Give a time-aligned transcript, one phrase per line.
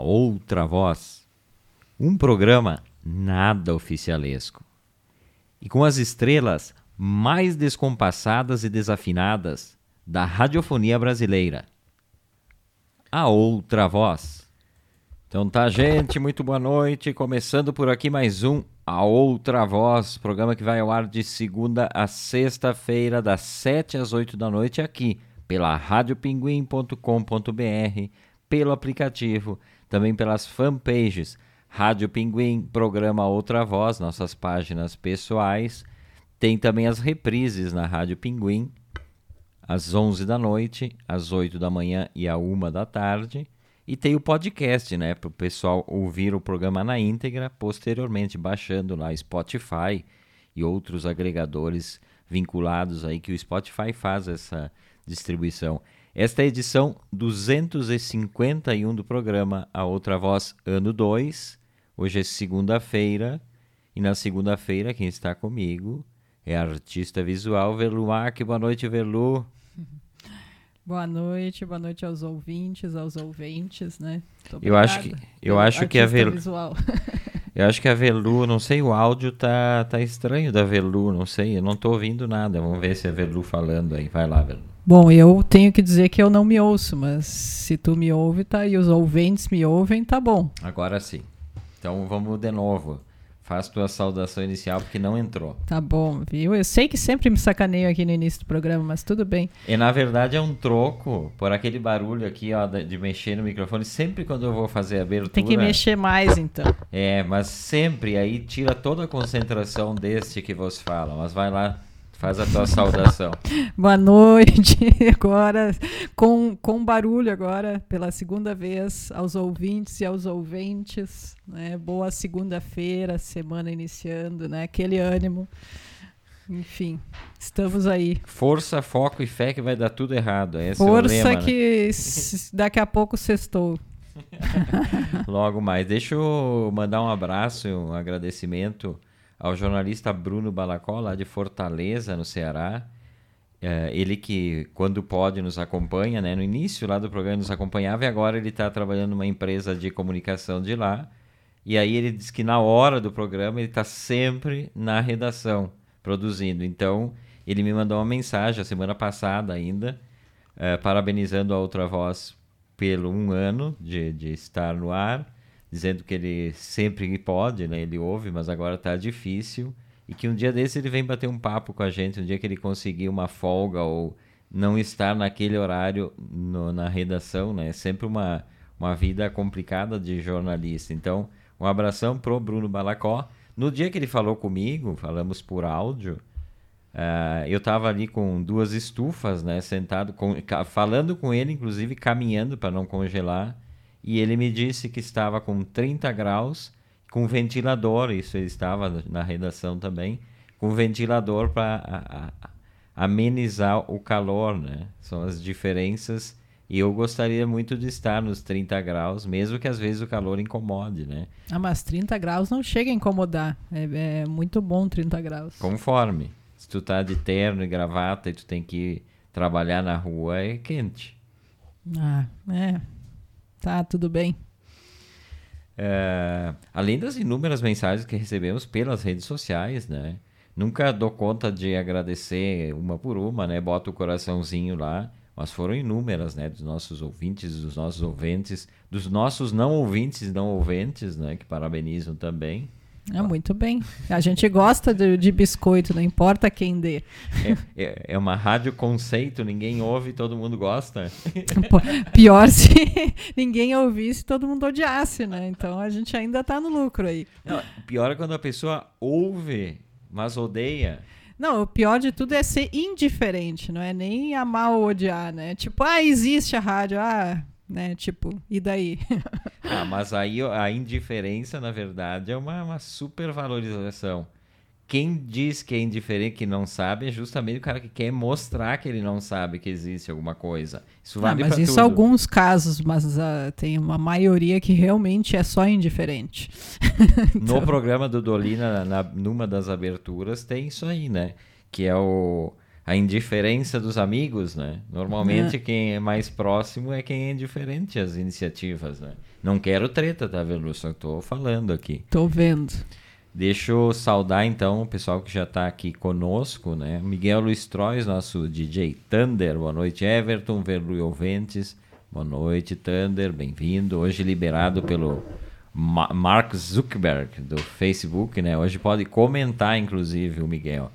[0.00, 1.26] outra voz.
[1.98, 4.64] Um programa nada oficialesco.
[5.60, 11.64] E com as estrelas mais descompassadas e desafinadas da radiofonia brasileira.
[13.10, 14.50] A outra voz.
[15.30, 17.14] Então tá, gente, muito boa noite.
[17.14, 21.88] Começando por aqui mais um A Outra Voz, programa que vai ao ar de segunda
[21.94, 28.10] a sexta-feira, das 7 às 8 da noite, aqui pela radiopinguim.com.br,
[28.48, 29.56] pelo aplicativo,
[29.90, 31.36] também pelas fanpages
[31.68, 35.84] Rádio Pinguim, programa Outra Voz, nossas páginas pessoais.
[36.38, 38.72] Tem também as reprises na Rádio Pinguim,
[39.62, 43.46] às 11 da noite, às 8 da manhã e à 1 da tarde.
[43.86, 48.94] E tem o podcast, né, para o pessoal ouvir o programa na íntegra, posteriormente baixando
[48.94, 50.04] lá Spotify
[50.54, 54.70] e outros agregadores vinculados aí que o Spotify faz essa
[55.04, 55.80] distribuição.
[56.12, 61.56] Esta é a edição 251 do programa A Outra Voz, ano 2.
[61.96, 63.40] Hoje é segunda-feira
[63.94, 66.04] e na segunda-feira quem está comigo
[66.44, 68.40] é a artista visual Verlu Mac.
[68.42, 69.46] Boa noite, Verlu.
[70.84, 74.20] Boa noite, boa noite aos ouvintes, aos ouventes, né?
[74.60, 76.74] Eu acho que eu acho que a Verlu, visual.
[77.54, 81.26] eu acho que a Verlu, não sei, o áudio tá tá estranho da Verlu, não
[81.26, 82.60] sei, eu não tô ouvindo nada.
[82.60, 84.08] Vamos ver se é a Verlu falando aí.
[84.08, 84.69] Vai lá, Verlu.
[84.84, 88.44] Bom, eu tenho que dizer que eu não me ouço, mas se tu me ouve,
[88.44, 90.50] tá, e os ouvintes me ouvem, tá bom.
[90.62, 91.20] Agora sim.
[91.78, 93.00] Então vamos de novo.
[93.42, 95.56] Faz tua saudação inicial porque não entrou.
[95.66, 96.54] Tá bom, viu?
[96.54, 99.50] Eu sei que sempre me sacaneio aqui no início do programa, mas tudo bem.
[99.66, 103.84] E na verdade é um troco por aquele barulho aqui, ó, de mexer no microfone.
[103.84, 105.32] Sempre quando eu vou fazer a abertura.
[105.32, 106.64] Tem que mexer mais, então.
[106.92, 111.16] É, mas sempre aí tira toda a concentração deste que vos fala.
[111.16, 111.80] Mas vai lá,
[112.20, 113.30] faz a tua saudação.
[113.76, 114.76] Boa noite,
[115.12, 115.74] agora,
[116.14, 121.78] com, com barulho agora, pela segunda vez, aos ouvintes e aos ouventes, né?
[121.78, 124.64] Boa segunda-feira, semana iniciando, né?
[124.64, 125.48] Aquele ânimo.
[126.48, 127.00] Enfim,
[127.38, 128.20] estamos aí.
[128.26, 130.60] Força, foco e fé que vai dar tudo errado.
[130.60, 131.42] Esse é o Força lema, né?
[131.42, 133.78] que s- daqui a pouco sextou.
[135.26, 135.86] Logo mais.
[135.86, 138.98] Deixa eu mandar um abraço e um agradecimento
[139.40, 142.86] ao jornalista Bruno Balacó, lá de Fortaleza, no Ceará.
[143.62, 146.36] É, ele que, quando pode, nos acompanha, né?
[146.36, 149.90] No início lá do programa nos acompanhava e agora ele está trabalhando numa empresa de
[149.90, 151.10] comunicação de lá.
[151.64, 156.64] E aí ele diz que na hora do programa ele está sempre na redação, produzindo.
[156.64, 157.14] Então,
[157.46, 160.00] ele me mandou uma mensagem a semana passada ainda,
[160.56, 162.36] eh, parabenizando a Outra Voz
[162.76, 165.26] pelo um ano de, de estar no ar,
[165.70, 167.80] dizendo que ele sempre pode, né?
[167.80, 169.74] Ele ouve, mas agora está difícil.
[170.08, 172.38] E que um dia desse ele vem bater um papo com a gente, um dia
[172.38, 174.16] que ele conseguir uma folga ou
[174.50, 177.68] não estar naquele horário no- na redação, né?
[177.68, 178.44] É sempre uma,
[178.78, 180.92] uma vida complicada de jornalista.
[180.92, 181.28] Então,
[181.60, 183.28] um abração pro Bruno Balacó.
[183.56, 186.18] No dia que ele falou comigo, falamos por áudio,
[186.92, 192.58] ah, eu estava ali com duas estufas, né, sentado, com- falando com ele, inclusive caminhando
[192.58, 193.56] para não congelar,
[194.02, 196.72] e ele me disse que estava com 30 graus,
[197.10, 200.20] com ventilador, isso ele estava na- redação também,
[200.58, 202.32] com ventilador para
[202.94, 204.86] amenizar o calor, né?
[205.00, 206.38] São as diferenças,
[206.68, 210.38] e eu gostaria muito de estar nos 30 graus, mesmo que às vezes o calor
[210.38, 211.26] incomode, né?
[211.50, 213.56] Ah, mas 30 graus não chega a incomodar.
[213.72, 215.56] É, é muito bom 30 graus.
[215.58, 216.30] Conforme.
[216.56, 220.58] Se tu tá de terno e gravata e tu tem que trabalhar na rua, é
[220.58, 221.16] quente.
[221.98, 222.80] Ah, é.
[223.60, 224.34] Tá, tudo bem.
[225.76, 230.16] É, além das inúmeras mensagens que recebemos pelas redes sociais, né?
[230.56, 233.60] Nunca dou conta de agradecer uma por uma, né?
[233.60, 235.10] Bota o coraçãozinho lá.
[235.36, 236.50] Mas foram inúmeras, né?
[236.50, 241.36] Dos nossos ouvintes, dos nossos ouvintes, dos nossos não ouvintes não ouvintes, né?
[241.36, 242.68] Que parabenizam também.
[243.12, 243.82] É muito bem.
[244.08, 247.02] A gente gosta de, de biscoito, não importa quem dê.
[247.76, 251.10] É, é, é uma rádio conceito, ninguém ouve, todo mundo gosta.
[251.68, 251.80] Pô,
[252.12, 252.68] Pior se
[253.36, 255.48] ninguém ouvisse e todo mundo odiasse, né?
[255.48, 257.26] Então a gente ainda tá no lucro aí.
[257.44, 259.80] Não, pior é quando a pessoa ouve,
[260.10, 261.00] mas odeia.
[261.38, 265.54] Não, o pior de tudo é ser indiferente, não é nem amar ou odiar, né?
[265.54, 267.94] Tipo, ah, existe a rádio, ah, né?
[267.94, 268.98] Tipo, e daí?
[269.72, 274.26] Ah, mas aí a indiferença, na verdade, é uma, uma supervalorização.
[274.88, 278.76] Quem diz que é indiferente, que não sabe, é justamente o cara que quer mostrar
[278.78, 280.82] que ele não sabe que existe alguma coisa.
[281.04, 281.84] Isso Ah, vale mas pra isso tudo.
[281.84, 286.50] alguns casos, mas ah, tem uma maioria que realmente é só indiferente.
[287.40, 291.34] No programa do Dolina, na, numa das aberturas, tem isso aí, né?
[291.70, 292.52] Que é o,
[292.84, 294.80] a indiferença dos amigos, né?
[294.92, 299.12] Normalmente quem é mais próximo é quem é indiferente às iniciativas, né?
[299.42, 300.38] Não quero treta, tá?
[300.38, 302.04] Eu só tô falando aqui.
[302.10, 302.72] Tô vendo.
[303.32, 307.00] Deixa eu saudar então o pessoal que já está aqui conosco, né?
[307.02, 309.56] Miguel Luiz Trois, nosso DJ Thunder.
[309.56, 311.78] Boa noite, Everton, Verlui Ouventes.
[312.10, 314.00] Boa noite, Thunder, bem-vindo.
[314.00, 315.24] Hoje liberado pelo
[315.72, 318.58] Ma Mark Zuckerberg do Facebook, né?
[318.58, 320.90] Hoje pode comentar, inclusive, o Miguel.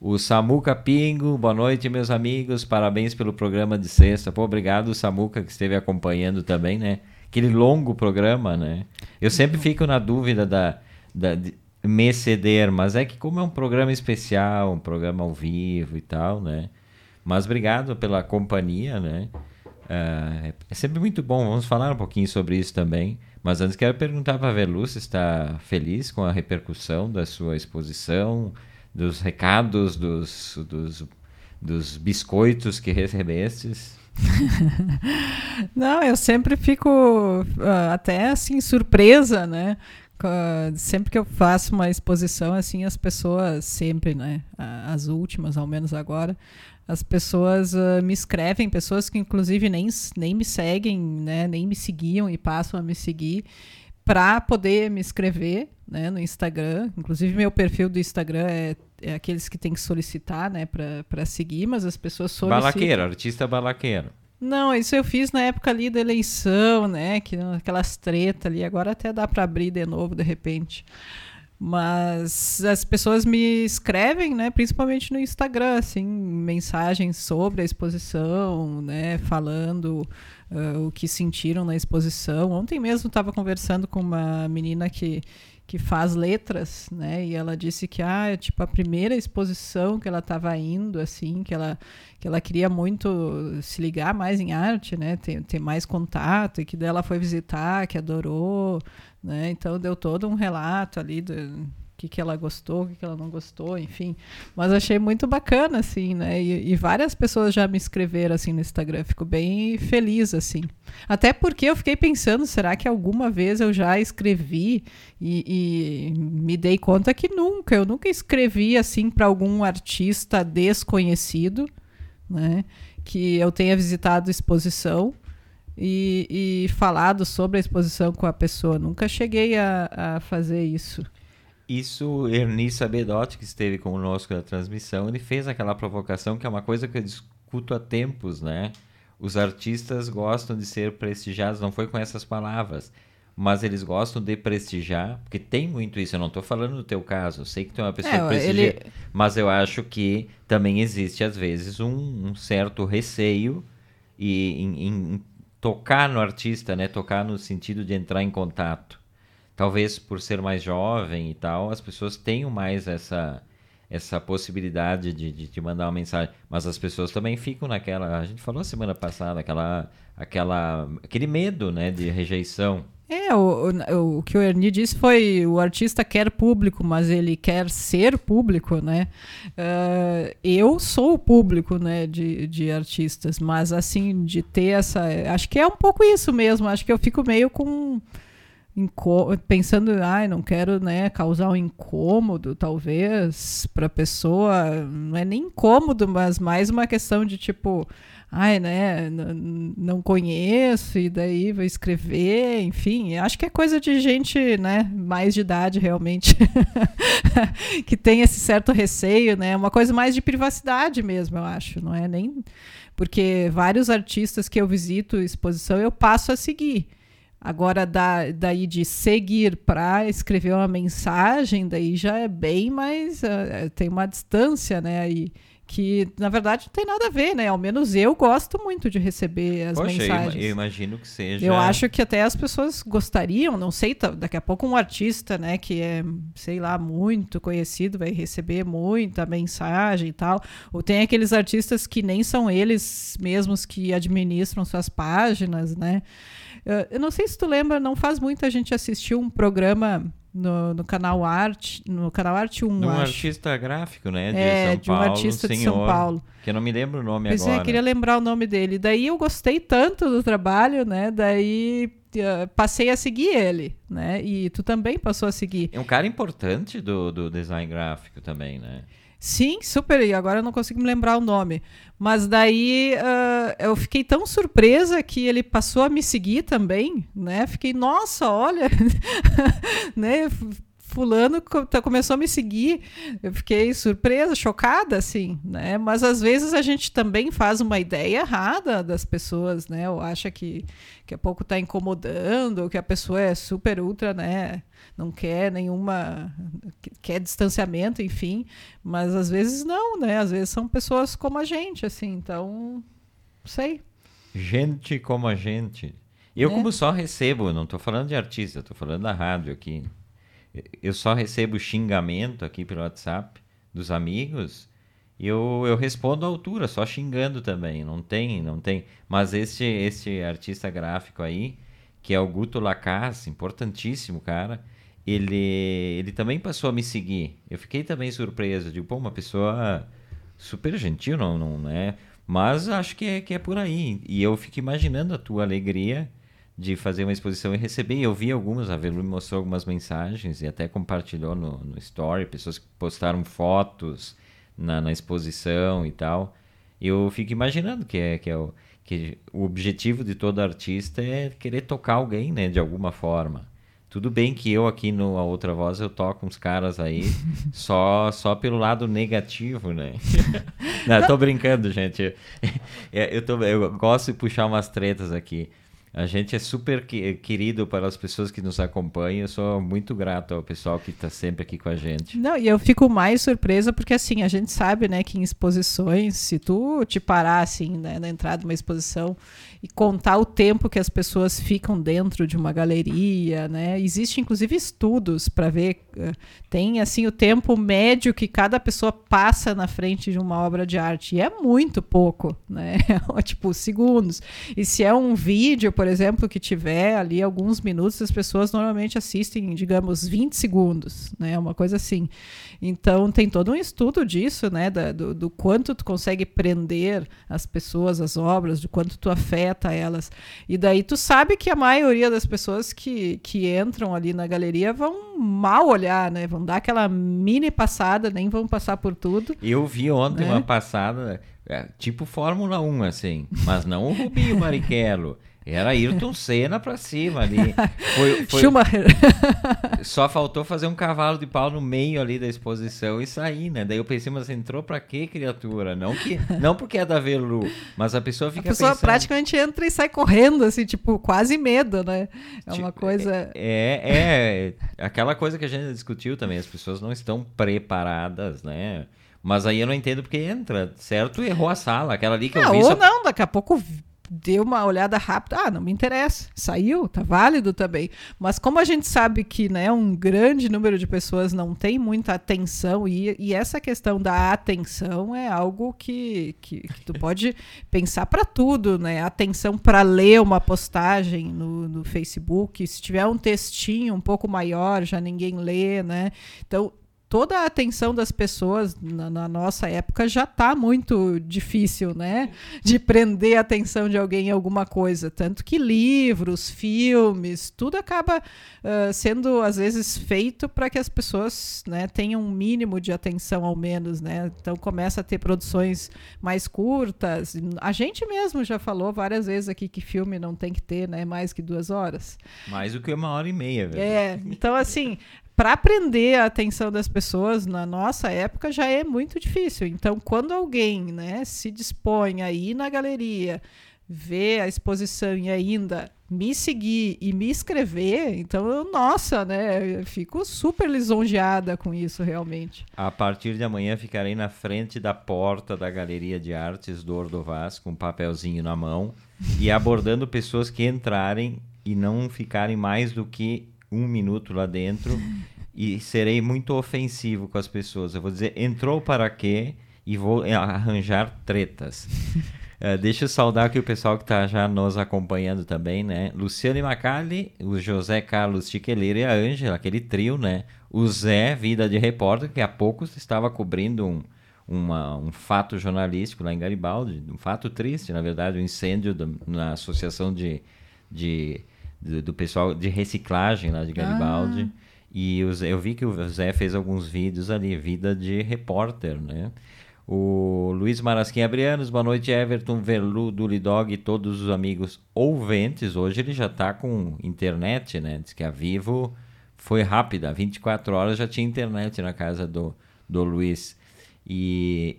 [0.00, 2.64] O Samuca Pingo, boa noite, meus amigos.
[2.64, 4.30] Parabéns pelo programa de sexta.
[4.30, 7.00] Pô, obrigado, Samuca, que esteve acompanhando também, né?
[7.26, 8.86] Aquele longo programa, né?
[9.20, 10.78] Eu sempre fico na dúvida da,
[11.14, 15.32] da de me ceder, mas é que como é um programa especial, um programa ao
[15.32, 16.68] vivo e tal, né?
[17.24, 19.28] Mas obrigado pela companhia, né?
[19.88, 21.48] Ah, é sempre muito bom.
[21.48, 23.18] Vamos falar um pouquinho sobre isso também.
[23.42, 27.56] Mas antes quero perguntar para a Verlu se está feliz com a repercussão da sua
[27.56, 28.52] exposição,
[28.94, 31.04] dos recados, dos, dos,
[31.60, 33.96] dos biscoitos que recebestes.
[35.74, 36.88] Não, eu sempre fico
[37.60, 39.76] ah, até assim surpresa, né?
[40.18, 40.28] Co-
[40.76, 44.42] Sempre que eu faço uma exposição assim, as pessoas sempre, né?
[44.86, 46.36] As últimas, ao menos agora,
[46.86, 51.48] as pessoas ah, me escrevem, pessoas que inclusive nem, nem me seguem, né?
[51.48, 53.44] Nem me seguiam e passam a me seguir
[54.04, 56.10] para poder me escrever, né?
[56.10, 56.90] No Instagram.
[56.96, 60.66] Inclusive meu perfil do Instagram é, é aqueles que tem que solicitar, né?
[61.08, 62.60] Para seguir, mas as pessoas solicitam.
[62.60, 64.10] Balaqueiro, artista balaqueiro.
[64.40, 67.20] Não, isso eu fiz na época ali da eleição, né?
[67.20, 68.62] Que, aquelas tretas ali.
[68.62, 70.84] Agora até dá para abrir de novo, de repente.
[71.58, 74.50] Mas as pessoas me escrevem, né?
[74.50, 79.18] Principalmente no Instagram, assim, mensagens sobre a exposição, né?
[79.18, 80.06] Falando
[80.50, 82.50] ah, o que sentiram na exposição.
[82.50, 85.22] Ontem mesmo estava conversando com uma menina que
[85.66, 87.24] que faz letras, né?
[87.24, 91.42] E ela disse que ah, é tipo a primeira exposição que ela estava indo, assim,
[91.42, 91.78] que ela
[92.20, 95.16] que ela queria muito se ligar mais em arte, né?
[95.16, 98.80] Ter, ter mais contato e que dela foi visitar, que adorou,
[99.24, 99.48] né?
[99.50, 101.66] Então deu todo um relato ali do
[101.96, 104.14] que, que ela gostou, o que, que ela não gostou, enfim.
[104.54, 106.42] Mas achei muito bacana, assim, né?
[106.42, 109.04] E, e várias pessoas já me escreveram assim no Instagram.
[109.04, 110.62] Fico bem feliz, assim.
[111.08, 114.84] Até porque eu fiquei pensando, será que alguma vez eu já escrevi
[115.20, 117.74] e, e me dei conta que nunca.
[117.74, 121.66] Eu nunca escrevi assim para algum artista desconhecido,
[122.28, 122.64] né?
[123.04, 125.14] Que eu tenha visitado exposição
[125.76, 128.78] e, e falado sobre a exposição com a pessoa.
[128.78, 131.04] Nunca cheguei a, a fazer isso.
[131.68, 136.60] Isso, Ernie Sabedotti, que esteve conosco na transmissão, ele fez aquela provocação que é uma
[136.60, 138.72] coisa que eu discuto há tempos, né?
[139.18, 142.92] Os artistas gostam de ser prestigiados, não foi com essas palavras,
[143.34, 146.14] mas eles gostam de prestigiar, porque tem muito isso.
[146.16, 148.20] Eu não estou falando do teu caso, eu sei que tu é uma pessoa É,
[148.20, 153.64] que prestigia, ele- mas eu acho que também existe, às vezes, um, um certo receio
[154.18, 155.22] e, em, em
[155.64, 156.88] tocar no artista, né?
[156.88, 159.02] Tocar no sentido de entrar em contato
[159.56, 163.42] talvez por ser mais jovem e tal, as pessoas tenham mais essa
[163.88, 168.24] essa possibilidade de, de, de mandar uma mensagem, mas as pessoas também ficam naquela, a
[168.24, 172.84] gente falou semana passada, aquela aquela aquele medo, né, de rejeição.
[173.06, 177.36] É, o, o, o que o Ernie disse foi o artista quer público, mas ele
[177.36, 179.08] quer ser público, né?
[179.56, 185.02] Ah, eu sou o público, né, de, de artistas, mas assim, de ter essa.
[185.32, 186.66] Acho que é um pouco isso mesmo.
[186.66, 188.00] Acho que eu fico meio com.
[189.46, 194.70] Pensando, ai, não quero né, causar um incômodo, talvez, para a pessoa.
[194.90, 197.86] Não é nem incômodo, mas mais uma questão de tipo,
[198.36, 204.58] ai, né, não conheço, e daí vou escrever, enfim, acho que é coisa de gente,
[204.58, 206.36] né, mais de idade realmente,
[207.86, 211.94] que tem esse certo receio, né, uma coisa mais de privacidade mesmo, eu acho, não
[211.94, 212.42] é nem,
[212.96, 216.88] porque vários artistas que eu visito exposição eu passo a seguir,
[217.40, 223.22] Agora, da, daí de seguir para escrever uma mensagem, daí já é bem mais.
[223.22, 225.00] Uh, tem uma distância, né?
[225.00, 225.30] Aí,
[225.66, 227.48] que na verdade não tem nada a ver, né?
[227.48, 230.34] Ao menos eu gosto muito de receber as Poxa, mensagens.
[230.34, 231.44] Eu, eu imagino que seja.
[231.44, 235.56] Eu acho que até as pessoas gostariam, não sei, daqui a pouco um artista, né,
[235.56, 236.04] que é,
[236.34, 240.40] sei lá, muito conhecido, vai receber muita mensagem e tal.
[240.72, 246.02] Ou tem aqueles artistas que nem são eles mesmos que administram suas páginas, né?
[246.90, 250.74] Eu não sei se tu lembra, não faz muito a gente assistiu um programa no,
[250.74, 253.00] no canal Arte, no canal Arte 1, de um acho.
[253.02, 256.22] artista gráfico, né, de é, São de um Paulo, artista de senhor, São Paulo.
[256.42, 257.62] Que eu não me lembro o nome Pois agora.
[257.62, 258.78] é, queria lembrar o nome dele.
[258.78, 261.10] Daí eu gostei tanto do trabalho, né?
[261.10, 264.20] Daí uh, passei a seguir ele, né?
[264.22, 265.70] E tu também passou a seguir.
[265.72, 268.82] É um cara importante do, do design gráfico também, né?
[269.24, 270.02] Sim, super.
[270.02, 271.62] E agora eu não consigo me lembrar o nome.
[271.98, 277.46] Mas daí uh, eu fiquei tão surpresa que ele passou a me seguir também, né?
[277.46, 278.68] Fiquei, nossa, olha,
[279.96, 280.28] né?
[280.78, 282.82] fulano tá, começou a me seguir.
[283.22, 285.78] Eu fiquei surpresa, chocada, assim, né?
[285.78, 289.88] Mas às vezes a gente também faz uma ideia errada das pessoas, né?
[289.88, 290.64] Ou acha que,
[291.06, 294.62] que a pouco tá incomodando, ou que a pessoa é super ultra, né?
[294.96, 296.32] Não quer nenhuma.
[297.02, 298.46] quer distanciamento, enfim.
[298.82, 300.18] Mas às vezes não, né?
[300.18, 302.82] Às vezes são pessoas como a gente, assim, então.
[303.44, 303.80] Sei.
[304.34, 305.94] Gente como a gente.
[306.36, 306.52] Eu, É.
[306.54, 309.84] como só recebo, não tô falando de artista, tô falando da rádio aqui.
[310.82, 313.40] Eu só recebo xingamento aqui pelo WhatsApp
[313.72, 314.68] dos amigos.
[315.18, 317.84] E eu, eu respondo à altura, só xingando também.
[317.84, 318.84] Não tem, não tem.
[319.08, 321.56] Mas este, este artista gráfico aí,
[322.02, 324.64] que é o Guto Lacaz, importantíssimo, cara.
[325.06, 327.36] Ele, ele também passou a me seguir.
[327.50, 328.72] Eu fiquei também surpreso.
[328.72, 329.86] Digo, pô, uma pessoa
[330.38, 331.96] super gentil, não, não é?
[332.26, 334.00] Mas acho que é, que é por aí.
[334.06, 336.10] E eu fico imaginando a tua alegria
[336.56, 338.00] de fazer uma exposição e receber.
[338.00, 342.26] Eu vi algumas, a Velu me mostrou algumas mensagens e até compartilhou no, no Story,
[342.26, 344.16] pessoas que postaram fotos
[344.56, 346.34] na, na exposição e tal.
[346.80, 351.30] Eu fico imaginando que é, que é o, que o objetivo de todo artista é
[351.30, 353.46] querer tocar alguém, né, de alguma forma.
[353.94, 357.04] Tudo bem que eu aqui no A Outra Voz eu toco uns caras aí
[357.54, 359.92] só, só pelo lado negativo, né?
[360.84, 362.12] Não, tô brincando, gente.
[362.92, 365.48] É, Eu, tô, eu gosto de puxar umas tretas aqui.
[365.92, 369.20] A gente é super que- querido para as pessoas que nos acompanham.
[369.20, 372.18] Eu sou muito grato ao pessoal que está sempre aqui com a gente.
[372.18, 376.16] Não, e eu fico mais surpresa porque assim, a gente sabe, né, que em exposições,
[376.16, 379.16] se tu te parar assim, né, na entrada de uma exposição
[379.64, 383.80] e contar o tempo que as pessoas ficam dentro de uma galeria, né?
[383.80, 386.12] Existe inclusive estudos para ver eh,
[386.50, 390.76] tem assim o tempo médio que cada pessoa passa na frente de uma obra de
[390.76, 392.76] arte e é muito pouco, né?
[393.24, 394.20] tipo segundos.
[394.54, 398.98] E se é um vídeo, por exemplo, que tiver ali alguns minutos, as pessoas normalmente
[398.98, 401.38] assistem, digamos, 20 segundos, né?
[401.38, 402.06] Uma coisa assim.
[402.60, 404.68] Então tem todo um estudo disso, né?
[404.68, 409.53] Da- do, do quanto tu consegue prender as pessoas, as obras, do quanto tu afeta
[409.72, 410.10] elas.
[410.48, 414.72] E daí tu sabe que a maioria das pessoas que, que entram ali na galeria
[414.72, 416.26] vão mal olhar, né?
[416.26, 419.34] Vão dar aquela mini passada, nem vão passar por tudo.
[419.42, 420.30] Eu vi ontem Né?
[420.32, 425.18] uma passada, é, tipo Fórmula 1, assim, mas não o Rubinho Barrichello.
[425.46, 427.54] Era Ayrton Senna pra cima ali.
[427.96, 428.86] Foi, foi- Schumacher.
[429.84, 433.62] só faltou fazer um cavalo de pau no meio ali da exposição e sair, né?
[433.62, 435.76] Daí eu pensei, mas entrou pra quê, criatura?
[435.76, 437.46] Não, que, não porque é da Velu,
[437.76, 438.80] mas a pessoa A fica pessoa pensando...
[438.80, 442.08] praticamente entra e sai correndo, assim, tipo, quase medo, né?
[442.46, 443.30] É uma Tipo, coisa.
[443.34, 448.86] É, é aquela coisa que a gente discutiu também, as pessoas não estão preparadas, né?
[449.22, 451.22] Mas aí eu não entendo porque entra, certo?
[451.22, 453.62] Errou a sala, aquela ali que eu Ah, vi ou só não, daqui a pouco
[454.14, 455.36] deu uma olhada rápida.
[455.44, 456.28] Ah, não me interessa.
[456.34, 457.90] Saiu, tá válido também.
[458.18, 462.14] Mas como a gente sabe que né, um grande número de pessoas não tem muita
[462.14, 467.34] atenção, e, e essa questão da atenção é algo que, que, que tu pode
[467.70, 469.02] pensar para tudo, né?
[469.02, 474.84] Atenção para ler uma postagem no, no Facebook, se tiver um textinho um pouco maior,
[474.84, 476.12] já ninguém lê, né?
[476.46, 476.72] Então,
[477.14, 482.30] toda a atenção das pessoas na, na nossa época já está muito difícil, né?
[482.60, 485.12] De prender a atenção de alguém em alguma coisa.
[485.12, 488.20] Tanto que livros, filmes, tudo acaba
[488.64, 493.44] ah, sendo, às vezes, feito para que as pessoas né, tenham um mínimo de atenção,
[493.44, 494.32] ao menos, né?
[494.40, 495.90] Então começa a ter produções
[496.20, 497.36] mais curtas.
[497.60, 501.04] A gente mesmo já falou várias vezes aqui que filme não tem que ter né,
[501.04, 502.16] mais que duas horas.
[502.48, 503.82] mais do que uma hora e meia, velho.
[503.82, 504.96] É, então assim,
[505.36, 509.66] para prender a atenção das pessoas na nossa época já é muito difícil.
[509.66, 513.42] Então, quando alguém, né, se dispõe a ir na galeria,
[513.88, 519.80] ver a exposição e ainda me seguir e me escrever, então, eu, nossa, né?
[519.80, 522.64] Eu fico super lisonjeada com isso, realmente.
[522.76, 527.58] A partir de amanhã ficarei na frente da porta da Galeria de Artes do Ordovás
[527.58, 528.94] com um papelzinho na mão
[529.40, 534.98] e abordando pessoas que entrarem e não ficarem mais do que um minuto lá dentro
[535.54, 537.94] e serei muito ofensivo com as pessoas.
[537.94, 539.54] Eu vou dizer, entrou para quê?
[539.86, 541.86] E vou arranjar tretas.
[542.56, 546.10] Uh, deixa eu saudar aqui o pessoal que está já nos acompanhando também, né?
[546.14, 550.44] Luciane Macali, o José Carlos Chiqueleira e a Ângela, aquele trio, né?
[550.70, 554.02] O Zé, Vida de Repórter, que há pouco estava cobrindo um,
[554.46, 559.18] uma, um fato jornalístico lá em Garibaldi, um fato triste, na verdade, um incêndio do,
[559.26, 560.42] na associação de,
[560.90, 561.40] de,
[561.84, 564.50] do, do, pessoal de reciclagem lá de Garibaldi.
[564.50, 564.64] Ah.
[564.92, 569.30] E Zé, eu vi que o Zé fez alguns vídeos ali, vida de repórter, né?
[569.86, 575.76] O Luiz Marasquim Abrianos, boa noite, Everton, Verlu, Dulidog e todos os amigos ouventes.
[575.76, 577.98] Hoje ele já está com internet, né?
[577.98, 578.96] Diz que a Vivo
[579.36, 582.54] foi rápida, 24 horas já tinha internet na casa do,
[582.88, 583.58] do Luiz.
[584.06, 584.78] E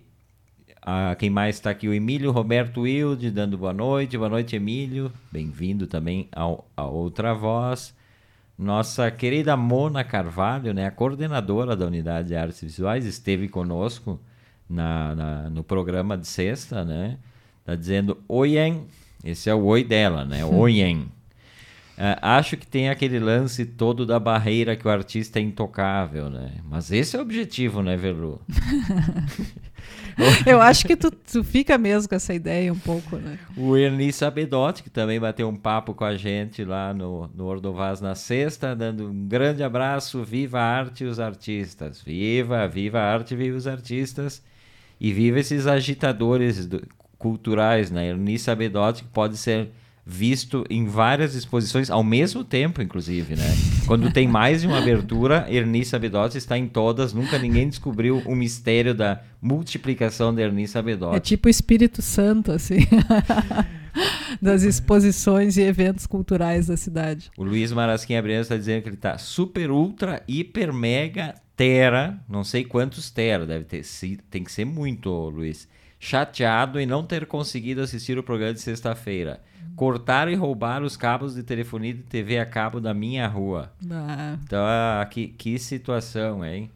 [0.86, 1.88] a, quem mais está aqui?
[1.88, 4.16] O Emílio Roberto Wilde, dando boa noite.
[4.16, 5.12] Boa noite, Emílio.
[5.32, 7.92] Bem-vindo também ao, a outra voz.
[8.56, 14.20] Nossa querida Mona Carvalho, né, a coordenadora da Unidade de Artes Visuais, esteve conosco
[14.70, 17.18] na, na, no programa de sexta, né?
[17.64, 18.86] Tá dizendo oien,
[19.24, 20.44] esse é o oi dela, né?
[20.46, 21.08] Oien.
[21.98, 26.52] Uh, acho que tem aquele lance todo da barreira que o artista é intocável, né?
[26.64, 28.40] Mas esse é o objetivo, né, Velu?
[30.46, 33.38] Eu acho que tu, tu fica mesmo com essa ideia um pouco, né?
[33.56, 38.00] O Ernie Sabedotti, que também bateu um papo com a gente lá no, no Ordovaz
[38.00, 40.24] na sexta, dando um grande abraço.
[40.24, 42.00] Viva a arte e os artistas.
[42.00, 44.42] Viva, viva a arte, viva os artistas.
[44.98, 46.82] E viva esses agitadores do,
[47.18, 48.08] culturais, né?
[48.08, 49.70] Ernie Sabedotti, que pode ser
[50.08, 53.56] visto em várias exposições ao mesmo tempo, inclusive, né?
[53.88, 57.12] Quando tem mais de uma abertura, Ernie Sabedotti está em todas.
[57.12, 61.16] Nunca ninguém descobriu o mistério da multiplicação de Ernie Sabedotti.
[61.16, 62.76] É tipo o Espírito Santo, assim.
[64.40, 67.32] das exposições e eventos culturais da cidade.
[67.36, 72.44] O Luiz Marasquim Abreu está dizendo que ele está super, ultra, hiper, mega, tera, não
[72.44, 73.82] sei quantos tera, deve ter,
[74.30, 75.66] tem que ser muito, Luiz,
[75.98, 79.40] chateado em não ter conseguido assistir o programa de sexta-feira.
[79.76, 83.70] Cortar e roubar os cabos de telefonia e TV a cabo da minha rua.
[83.90, 84.38] Ah.
[84.42, 86.70] Então, ah, que, que situação, hein?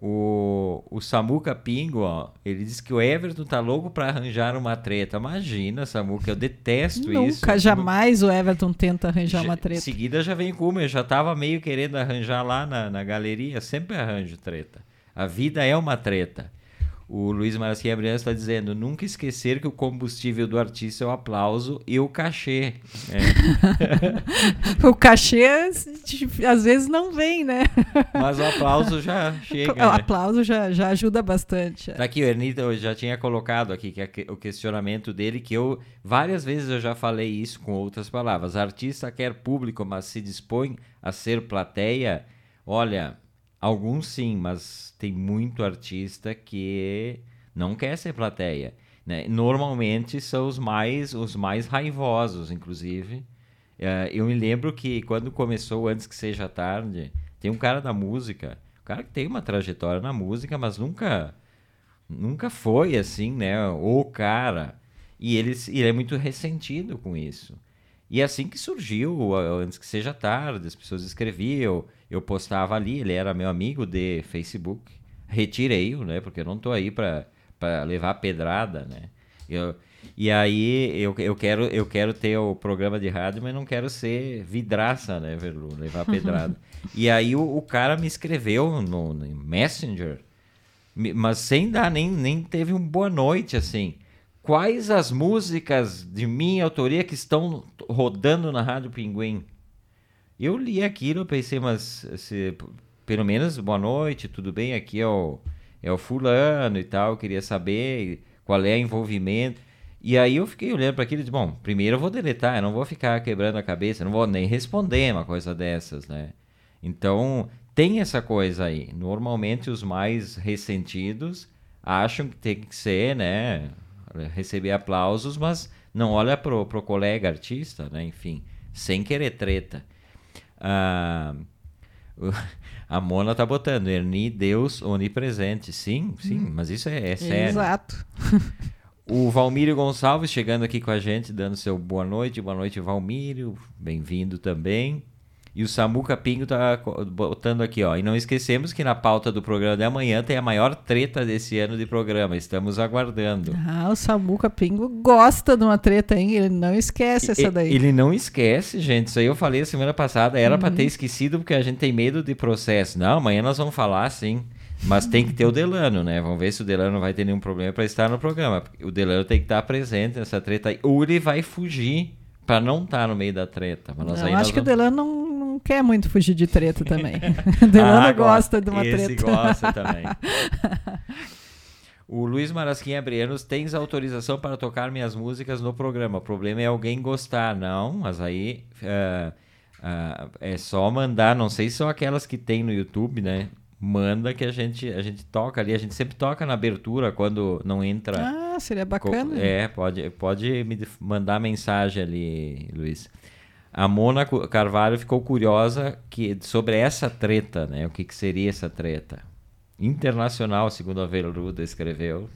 [0.00, 4.76] O, o Samuca Pingo, ó, ele disse que o Everton tá louco para arranjar uma
[4.76, 5.16] treta.
[5.16, 7.40] Imagina, Samuca, eu detesto Nunca, isso.
[7.40, 9.78] Nunca, jamais o Everton tenta arranjar uma treta.
[9.78, 13.02] Em seguida já vem com uma, eu já tava meio querendo arranjar lá na, na
[13.02, 14.80] galeria, sempre arranjo treta.
[15.16, 16.48] A vida é uma treta.
[17.08, 21.10] O Luiz Marasquinha Brian está dizendo: nunca esquecer que o combustível do artista é o
[21.10, 22.74] aplauso e o cachê.
[23.10, 24.84] É.
[24.86, 25.46] o cachê
[26.46, 27.62] às vezes não vem, né?
[28.12, 29.72] Mas o aplauso já chega.
[29.72, 29.82] O né?
[29.84, 31.90] aplauso já, já ajuda bastante.
[31.92, 35.54] Tá aqui, o Ernita eu já tinha colocado aqui que é o questionamento dele, que
[35.54, 38.54] eu várias vezes eu já falei isso com outras palavras.
[38.54, 42.26] Artista quer público, mas se dispõe a ser plateia.
[42.66, 43.16] Olha,
[43.60, 47.20] Alguns sim, mas tem muito artista que
[47.54, 48.74] não quer ser plateia.
[49.04, 49.26] Né?
[49.28, 53.16] Normalmente são os mais, os mais raivosos, inclusive.
[53.78, 57.92] Uh, eu me lembro que quando começou Antes que Seja Tarde, tem um cara da
[57.92, 61.34] música, um cara que tem uma trajetória na música, mas nunca,
[62.08, 63.68] nunca foi assim, né?
[63.68, 64.78] O cara.
[65.18, 67.58] E ele, ele é muito ressentido com isso.
[68.10, 73.00] E é assim que surgiu Antes que Seja Tarde, as pessoas escreviam eu postava ali,
[73.00, 74.92] ele era meu amigo de Facebook,
[75.26, 76.20] retirei-o, né?
[76.20, 77.26] Porque eu não tô aí para
[77.86, 79.10] levar pedrada, né?
[79.48, 79.74] Eu,
[80.16, 83.90] e aí eu, eu, quero, eu quero ter o programa de rádio, mas não quero
[83.90, 85.74] ser vidraça, né, Verlu?
[85.76, 86.56] Levar pedrada.
[86.94, 90.20] e aí o, o, cara me escreveu no, no Messenger,
[90.94, 93.96] mas sem dar nem, nem teve um boa noite, assim.
[94.48, 99.44] Quais as músicas de minha autoria que estão rodando na Rádio Pinguim?
[100.40, 102.56] Eu li aquilo, pensei, mas se,
[103.04, 104.72] pelo menos boa noite, tudo bem?
[104.72, 105.38] Aqui é o,
[105.82, 109.60] é o fulano e tal, queria saber qual é o envolvimento.
[110.00, 112.62] E aí eu fiquei olhando para aquilo e disse, bom, primeiro eu vou deletar, eu
[112.62, 116.30] não vou ficar quebrando a cabeça, não vou nem responder uma coisa dessas, né?
[116.82, 118.94] Então, tem essa coisa aí.
[118.94, 121.46] Normalmente os mais ressentidos
[121.82, 123.72] acham que tem que ser, né,
[124.34, 128.04] receber aplausos, mas não olha pro, pro colega artista, né?
[128.04, 128.42] Enfim,
[128.72, 129.84] sem querer treta.
[130.60, 131.34] Ah,
[132.88, 135.72] a Mona tá botando Erni, Deus onipresente.
[135.72, 136.52] Sim, sim, hum.
[136.54, 137.50] mas isso é, é sério.
[137.50, 138.06] Exato.
[139.10, 142.42] O Valmírio Gonçalves chegando aqui com a gente, dando seu boa noite.
[142.42, 143.56] Boa noite, Valmírio.
[143.78, 145.02] Bem-vindo também.
[145.58, 146.78] E o Samuca Pingo tá
[147.10, 147.96] botando aqui, ó.
[147.96, 151.58] E não esquecemos que na pauta do programa de amanhã tem a maior treta desse
[151.58, 152.36] ano de programa.
[152.36, 153.56] Estamos aguardando.
[153.66, 156.30] Ah, o Samuca Pingo gosta de uma treta, hein?
[156.36, 157.74] Ele não esquece essa daí.
[157.74, 159.08] Ele não esquece, gente.
[159.08, 160.38] Isso aí eu falei semana passada.
[160.38, 160.86] Era pra ter Uhum.
[160.88, 162.96] esquecido porque a gente tem medo de processo.
[162.96, 164.44] Não, amanhã nós vamos falar sim.
[164.84, 166.20] Mas tem que ter o Delano, né?
[166.20, 168.62] Vamos ver se o Delano não vai ter nenhum problema pra estar no programa.
[168.80, 170.78] O Delano tem que estar presente nessa treta aí.
[170.84, 172.14] Ou ele vai fugir
[172.46, 173.92] pra não estar no meio da treta.
[173.96, 175.27] Mas nós Não, aí acho nós que o vamos- Delano não
[175.68, 177.20] quer muito fugir de treta também.
[177.70, 179.22] Delano Ah, gosta de uma Esse treta.
[179.22, 180.04] gosta também.
[182.10, 186.16] O Luiz Marasquinha Brianos, tens autorização para tocar minhas músicas no programa.
[186.16, 187.54] O problema é alguém gostar.
[187.54, 189.30] Não, mas aí ah,
[189.82, 193.50] ah, é só mandar, não sei se são aquelas que tem no YouTube, né?
[193.78, 195.74] Manda que a gente, a gente toca ali.
[195.74, 198.16] A gente sempre toca na abertura quando não entra.
[198.26, 199.38] Ah, seria bacana.
[199.38, 203.10] É, pode, pode me mandar mensagem ali, Luiz.
[203.78, 207.86] A Mona Carvalho ficou curiosa que, sobre essa treta, né?
[207.86, 209.22] O que, que seria essa treta?
[209.78, 212.28] Internacional, segundo a Veluda escreveu.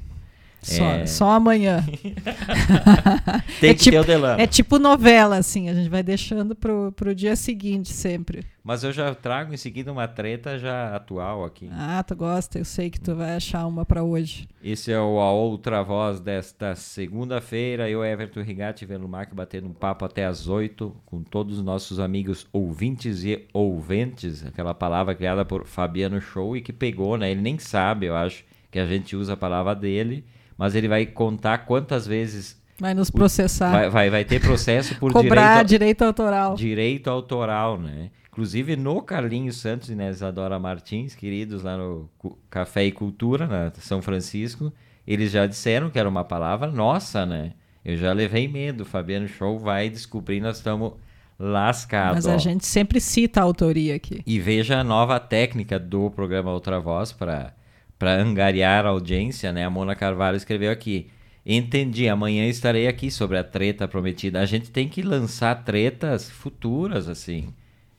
[0.62, 1.06] Só, É.
[1.06, 1.84] só amanhã.
[3.60, 4.40] Tem É que tipo- ter o Delano.
[4.40, 8.44] É tipo novela, assim, a gente vai deixando pro, pro dia seguinte sempre.
[8.64, 11.68] Mas eu já trago em seguida uma treta já atual aqui.
[11.72, 14.46] Ah, tu gosta, eu sei que tu vai achar uma pra hoje.
[14.62, 17.90] Esse é o A Outra Voz desta segunda-feira.
[17.90, 22.46] Eu, Everton Rigatti, Velumac, batendo um papo até às oito com todos os nossos amigos
[22.52, 24.46] ouvintes e ouventes.
[24.46, 27.32] Aquela palavra criada por Fabiano Show e que pegou, né?
[27.32, 30.24] Ele nem sabe, eu acho, que a gente usa a palavra dele,
[30.56, 33.70] mas ele vai contar quantas vezes Vai nos processar.
[33.70, 36.54] vai, vai, vai ter processo por Cobrar direito, direito autoral.
[36.54, 38.10] direito autoral, né?
[38.30, 42.08] Inclusive no Carlinhos Santos e na Isadora Martins, queridos lá no
[42.48, 44.72] Café e Cultura, na São Francisco,
[45.06, 47.52] eles já disseram que era uma palavra nossa, né?
[47.84, 48.84] Eu já levei medo.
[48.84, 50.94] Fabiano Show vai descobrir, nós estamos
[51.38, 52.24] lascados.
[52.24, 52.38] Mas a ó.
[52.38, 54.22] gente sempre cita a autoria aqui.
[54.26, 57.52] E veja a nova técnica do programa Outra Voz para
[58.10, 59.64] angariar a audiência, né?
[59.64, 61.08] A Mona Carvalho escreveu aqui.
[61.44, 64.40] Entendi, amanhã estarei aqui sobre a treta prometida.
[64.40, 67.48] A gente tem que lançar tretas futuras, assim.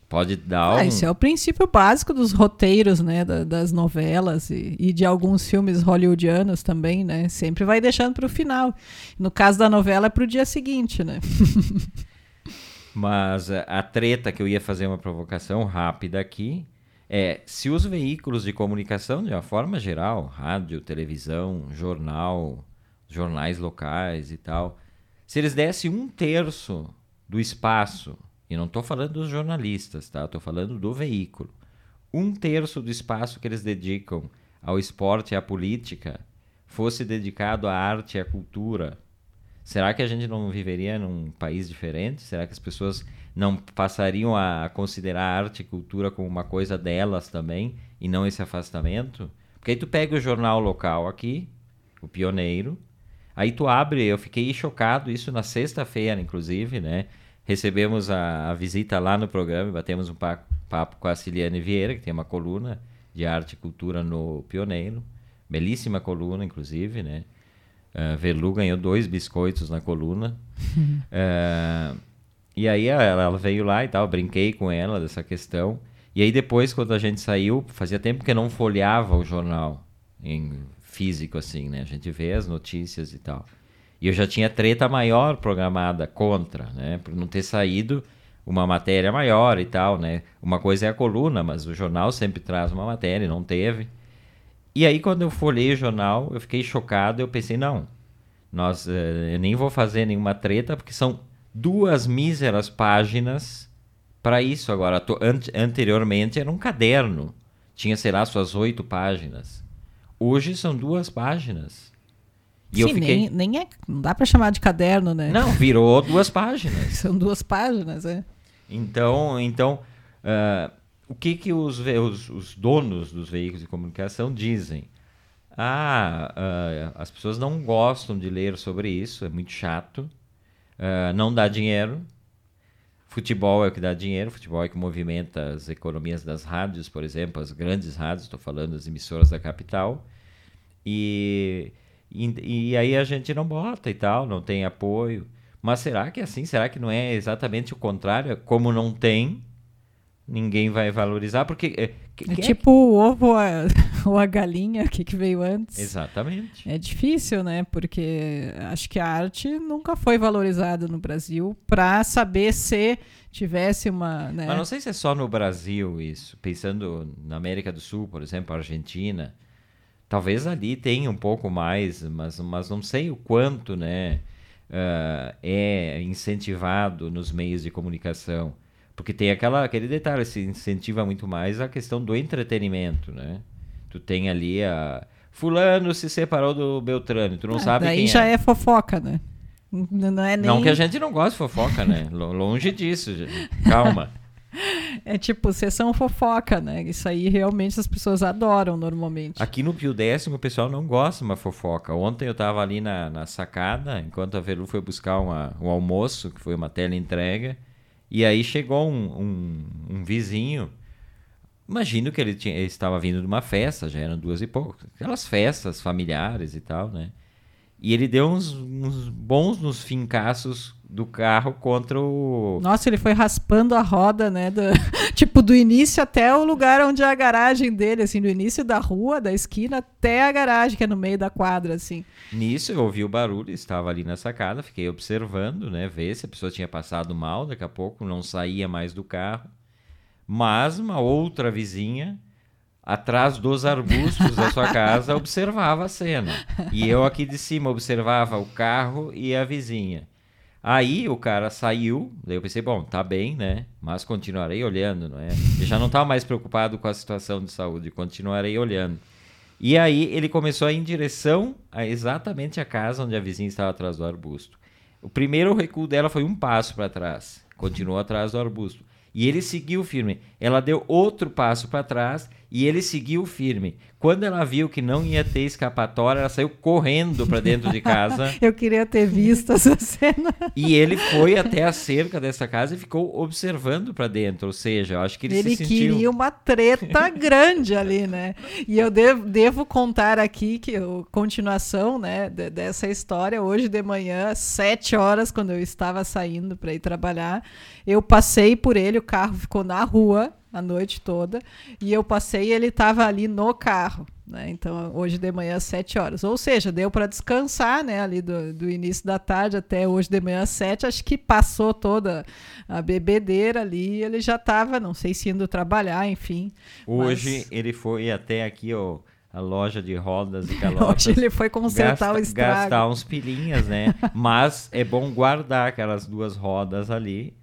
[0.07, 0.77] Pode dar um...
[0.77, 3.25] Ah, isso é o princípio básico dos roteiros, né?
[3.25, 7.27] da- das novelas e, e de alguns filmes hollywoodianos também, né?
[7.27, 8.75] Sempre vai deixando pro final.
[9.17, 11.19] No caso da novela, é pro dia seguinte, né?
[12.93, 16.65] Mas a, a treta que eu ia fazer uma provocação rápida aqui
[17.09, 22.65] é se os veículos de comunicação, de uma forma geral, rádio, televisão, jornal,
[23.07, 24.77] jornais locais e tal,
[25.25, 26.93] se eles dessem um terço
[27.27, 28.17] do espaço,
[28.49, 30.25] e não estou falando dos jornalistas, tá?
[30.25, 31.53] Estou falando do veículo.
[32.13, 34.29] Um terço do espaço que eles dedicam
[34.61, 36.19] ao esporte e à política
[36.65, 38.97] fosse dedicado à arte e à cultura,
[39.63, 42.21] Será que a gente não viveria num país diferente?
[42.21, 47.27] Será que as pessoas não passariam a considerar arte e cultura como uma coisa delas
[47.27, 49.29] também e não esse afastamento?
[49.59, 51.47] Porque aí tu pega o jornal local aqui,
[52.01, 52.77] o Pioneiro,
[53.35, 57.05] aí tu abre, eu fiquei chocado, isso na sexta-feira, inclusive, né?
[57.45, 61.59] Recebemos a, a visita lá no programa, e batemos um pa- papo com a Ciliane
[61.61, 62.81] Vieira, que tem uma coluna
[63.13, 65.03] de arte e cultura no Pioneiro.
[65.49, 67.25] Belíssima coluna, inclusive, né?
[67.93, 70.35] Uh, Velu ganhou dois biscoitos na coluna.
[70.77, 71.97] Uh,
[72.55, 75.79] e aí ela, ela veio lá e tal, brinquei com ela dessa questão.
[76.15, 79.83] E aí depois, quando a gente saiu, fazia tempo que não folheava o jornal
[80.23, 81.81] em físico, assim, né?
[81.81, 83.45] A gente vê as notícias e tal.
[83.99, 86.99] E eu já tinha treta maior programada contra, né?
[87.03, 88.03] Por não ter saído
[88.45, 90.23] uma matéria maior e tal, né?
[90.41, 93.87] Uma coisa é a coluna, mas o jornal sempre traz uma matéria, e não teve.
[94.75, 97.21] E aí, quando eu folhei o jornal, eu fiquei chocado.
[97.21, 97.87] Eu pensei, não,
[98.51, 101.19] nós, eh, eu nem vou fazer nenhuma treta, porque são
[101.53, 103.69] duas míseras páginas
[104.21, 104.71] para isso.
[104.71, 105.03] Agora,
[105.53, 107.33] anteriormente era um caderno,
[107.75, 109.63] tinha, sei lá, suas oito páginas.
[110.19, 111.91] Hoje são duas páginas.
[112.71, 113.15] E eu Sim, fiquei.
[113.15, 113.67] nem, nem é.
[113.87, 115.29] Não dá pra chamar de caderno, né?
[115.31, 116.93] Não, virou duas páginas.
[116.93, 118.23] São duas páginas, é.
[118.69, 119.79] Então, então
[120.23, 120.71] ah,
[121.07, 124.85] o que, que os, os, os donos dos veículos de comunicação dizem?
[125.55, 130.09] Ah, ah, as pessoas não gostam de ler sobre isso, é muito chato,
[130.77, 132.01] ah, não dá dinheiro.
[133.07, 137.03] Futebol é o que dá dinheiro, futebol é que movimenta as economias das rádios, por
[137.03, 140.03] exemplo, as grandes rádios, estou falando das emissoras da capital.
[140.83, 141.71] E,
[142.11, 145.27] e, e aí a gente não bota e tal, não tem apoio.
[145.61, 146.43] Mas será que é assim?
[146.45, 148.35] Será que não é exatamente o contrário?
[148.37, 149.43] Como não tem,
[150.27, 151.73] ninguém vai valorizar, porque...
[151.77, 153.49] É, que- É quem tipo o ovo ou a,
[154.05, 155.77] ou a galinha, o que, que veio antes.
[155.79, 156.69] Exatamente.
[156.69, 157.63] É difícil, né?
[157.71, 162.97] Porque acho que a arte nunca foi valorizada no Brasil para saber se
[163.31, 164.31] tivesse uma.
[164.31, 164.45] Né?
[164.45, 166.37] Mas não sei se é só no Brasil isso.
[166.37, 169.33] Pensando na América do Sul, por exemplo, Argentina,
[170.07, 174.19] talvez ali tenha um pouco mais, mas, mas não sei o quanto, né,
[174.69, 178.53] ah, é incentivado nos meios de comunicação.
[178.95, 183.39] Porque tem aquela, aquele detalhe, se incentiva muito mais a questão do entretenimento, né?
[183.89, 185.05] Tu tem ali a...
[185.31, 188.33] Fulano se separou do Beltrano, tu não Ah, sabe daí quem já é.
[188.33, 189.19] é fofoca, né?
[189.71, 190.45] Não é nem.
[190.45, 192.07] Não que a gente não goste de fofoca, né?
[192.11, 193.49] Lo- Longe disso, gente.
[193.67, 194.11] calma.
[195.03, 196.83] É tipo sessão fofoca, né?
[196.83, 199.41] Isso aí realmente as pessoas adoram normalmente.
[199.41, 201.91] Aqui no Pio Décimo o pessoal não gosta de uma fofoca.
[201.95, 206.29] Ontem eu tava ali na, na sacada, enquanto a Velu foi buscar uma, um almoço,
[206.29, 207.57] que foi uma tela entrega,
[208.13, 210.71] e aí chegou um, um, um vizinho.
[211.67, 214.77] Imagino que ele, tinha, ele estava vindo de uma festa, já eram duas e pouco.
[214.93, 217.11] Aquelas festas familiares e tal, né?
[217.79, 222.59] E ele deu uns, uns bons nos fincaços do carro contra o.
[222.61, 224.51] Nossa, ele foi raspando a roda, né?
[224.51, 224.61] do-
[225.15, 228.77] tipo, do início até o lugar onde é a garagem dele, assim, do início da
[228.77, 232.05] rua, da esquina, até a garagem, que é no meio da quadra, assim.
[232.31, 236.29] Nisso eu ouvi o barulho, estava ali na sacada, fiquei observando, né, ver se a
[236.29, 239.49] pessoa tinha passado mal, daqui a pouco não saía mais do carro.
[240.27, 242.19] Mas uma outra vizinha,
[242.83, 246.31] atrás dos arbustos da sua casa, observava a cena.
[246.71, 250.07] E eu aqui de cima observava o carro e a vizinha.
[250.65, 253.65] Aí o cara saiu, daí eu pensei, bom, tá bem, né?
[253.81, 255.27] Mas continuarei olhando, não é?
[255.59, 258.97] Eu já não estava mais preocupado com a situação de saúde, continuarei olhando.
[259.59, 263.49] E aí ele começou a ir em direção a exatamente a casa onde a vizinha
[263.49, 264.57] estava atrás do arbusto.
[265.01, 268.85] O primeiro recuo dela foi um passo para trás, continuou atrás do arbusto.
[269.13, 270.21] E ele seguiu firme.
[270.39, 273.75] Ela deu outro passo para trás e ele seguiu firme.
[273.97, 278.31] Quando ela viu que não ia ter escapatória, ela saiu correndo para dentro de casa.
[278.39, 280.31] Eu queria ter visto essa cena.
[280.55, 284.47] E ele foi até a cerca dessa casa e ficou observando para dentro.
[284.47, 285.93] Ou seja, eu acho que ele, Ele se sentiu.
[285.93, 288.35] queria uma treta grande ali, né?
[288.67, 293.81] E eu devo, devo contar aqui que a continuação, né, de- dessa história, hoje de
[293.81, 297.41] manhã, às sete horas, quando eu estava saindo para ir trabalhar,
[297.87, 301.39] eu passei por ele, o carro ficou na rua a noite toda,
[301.81, 304.05] e eu passei e ele estava ali no carro.
[304.25, 304.49] Né?
[304.49, 306.23] Então, hoje de manhã, às 7 horas.
[306.23, 307.99] Ou seja, deu para descansar né?
[307.99, 310.85] ali do, do início da tarde até hoje de manhã, às 7.
[310.85, 312.23] Acho que passou toda
[312.69, 314.01] a bebedeira ali.
[314.01, 316.51] Ele já estava, não sei se indo trabalhar, enfim.
[316.87, 318.99] Hoje mas- ele foi até aqui, ó,
[319.31, 321.05] a loja de rodas e calotas.
[321.07, 322.59] Hoje ele foi consertar gasta- o estrago.
[322.61, 323.93] Gastar uns pilinhas, né?
[324.13, 327.33] Mas é bom guardar aquelas duas rodas ali,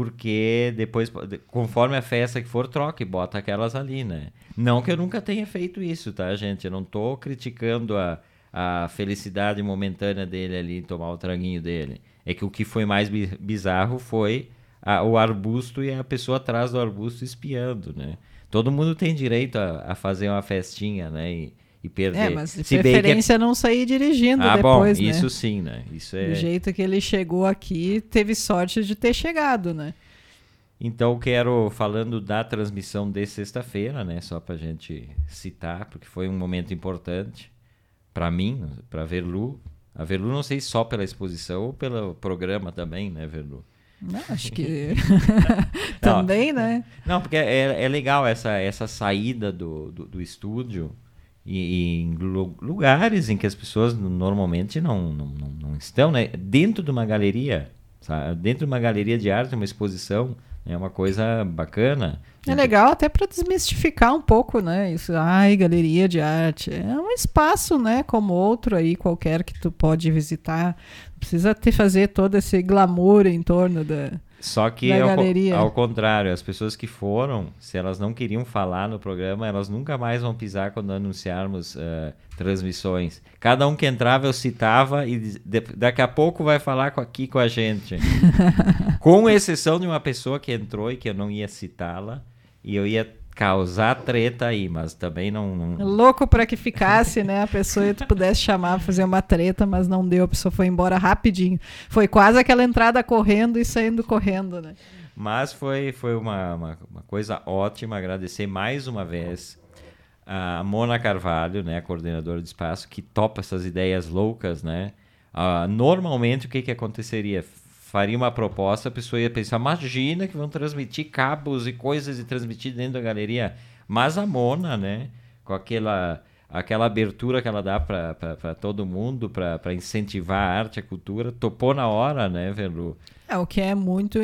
[0.00, 1.12] porque depois,
[1.46, 4.28] conforme a festa que for, troca e bota aquelas ali, né?
[4.56, 6.64] Não que eu nunca tenha feito isso, tá, gente?
[6.64, 8.18] Eu não tô criticando a,
[8.50, 12.00] a felicidade momentânea dele ali tomar o traguinho dele.
[12.24, 14.48] É que o que foi mais bi- bizarro foi
[14.80, 18.16] a- o arbusto e a pessoa atrás do arbusto espiando, né?
[18.50, 21.30] Todo mundo tem direito a, a fazer uma festinha, né?
[21.30, 22.18] E, e perder.
[22.18, 25.10] É, mas de Se é- preferência não sair dirigindo ah, depois, bom, né?
[25.10, 25.84] isso sim, né?
[25.92, 26.28] Isso é.
[26.28, 29.94] Do jeito que ele chegou aqui, teve sorte de ter chegado, né?
[30.80, 34.20] Então quero falando da transmissão de sexta-feira, né?
[34.20, 37.50] Só pra gente citar, porque foi um momento importante
[38.14, 39.60] para mim, para Verlu.
[39.94, 43.64] A Verlu não sei só pela exposição ou pelo programa também, né, Verlu?
[44.00, 44.94] Não, acho que
[46.00, 46.82] também, né?
[47.04, 50.96] Não, porque é, é legal essa, essa saída do, do, do estúdio
[51.46, 56.28] em lu- lugares em que as pessoas normalmente não, não, não, estão, né?
[56.28, 58.34] Dentro de uma galeria, sabe?
[58.40, 62.20] dentro de uma galeria de arte, uma exposição, é uma coisa bacana.
[62.46, 64.92] É legal até para desmistificar um pouco, né?
[64.92, 66.70] Isso, ai, galeria de arte.
[66.72, 68.02] É um espaço, né?
[68.02, 70.76] Como outro aí, qualquer que tu pode visitar.
[71.18, 74.12] Precisa ter, fazer todo esse glamour em torno da.
[74.40, 75.16] Só que ao,
[75.58, 79.98] ao contrário, as pessoas que foram, se elas não queriam falar no programa, elas nunca
[79.98, 83.20] mais vão pisar quando anunciarmos eh, transmissões.
[83.38, 87.26] Cada um que entrava eu citava e de- daqui a pouco vai falar com- aqui
[87.26, 87.96] com a gente.
[88.98, 92.22] com exceção de uma pessoa que entrou e que eu não ia citá-la
[92.64, 93.08] e eu ia
[93.40, 95.56] causar treta aí, mas também não.
[95.56, 97.42] não- Louco para que ficasse, né?
[97.42, 100.24] A pessoa e tu pudesse chamar fazer uma treta, mas não deu.
[100.24, 101.58] A pessoa foi embora rapidinho.
[101.88, 104.74] Foi quase aquela entrada correndo e saindo correndo, né?
[105.16, 107.96] Mas foi, foi uma, uma, uma coisa ótima.
[107.96, 109.58] Agradecer mais uma vez
[110.26, 114.92] a Mona Carvalho, né, a coordenadora do espaço, que topa essas ideias loucas, né?
[115.32, 117.42] Ah, normalmente, o que, que aconteceria?
[117.90, 122.24] Faria uma proposta, a pessoa ia pensar, imagina que vão transmitir cabos e coisas e
[122.24, 123.56] transmitir dentro da galeria.
[123.88, 125.08] Mas a Mona, né,
[125.44, 130.82] com aquela aquela abertura que ela dá para todo mundo, para incentivar a arte, a
[130.82, 132.96] cultura, topou na hora, né, Verlu?
[133.30, 134.18] É, o que é muito,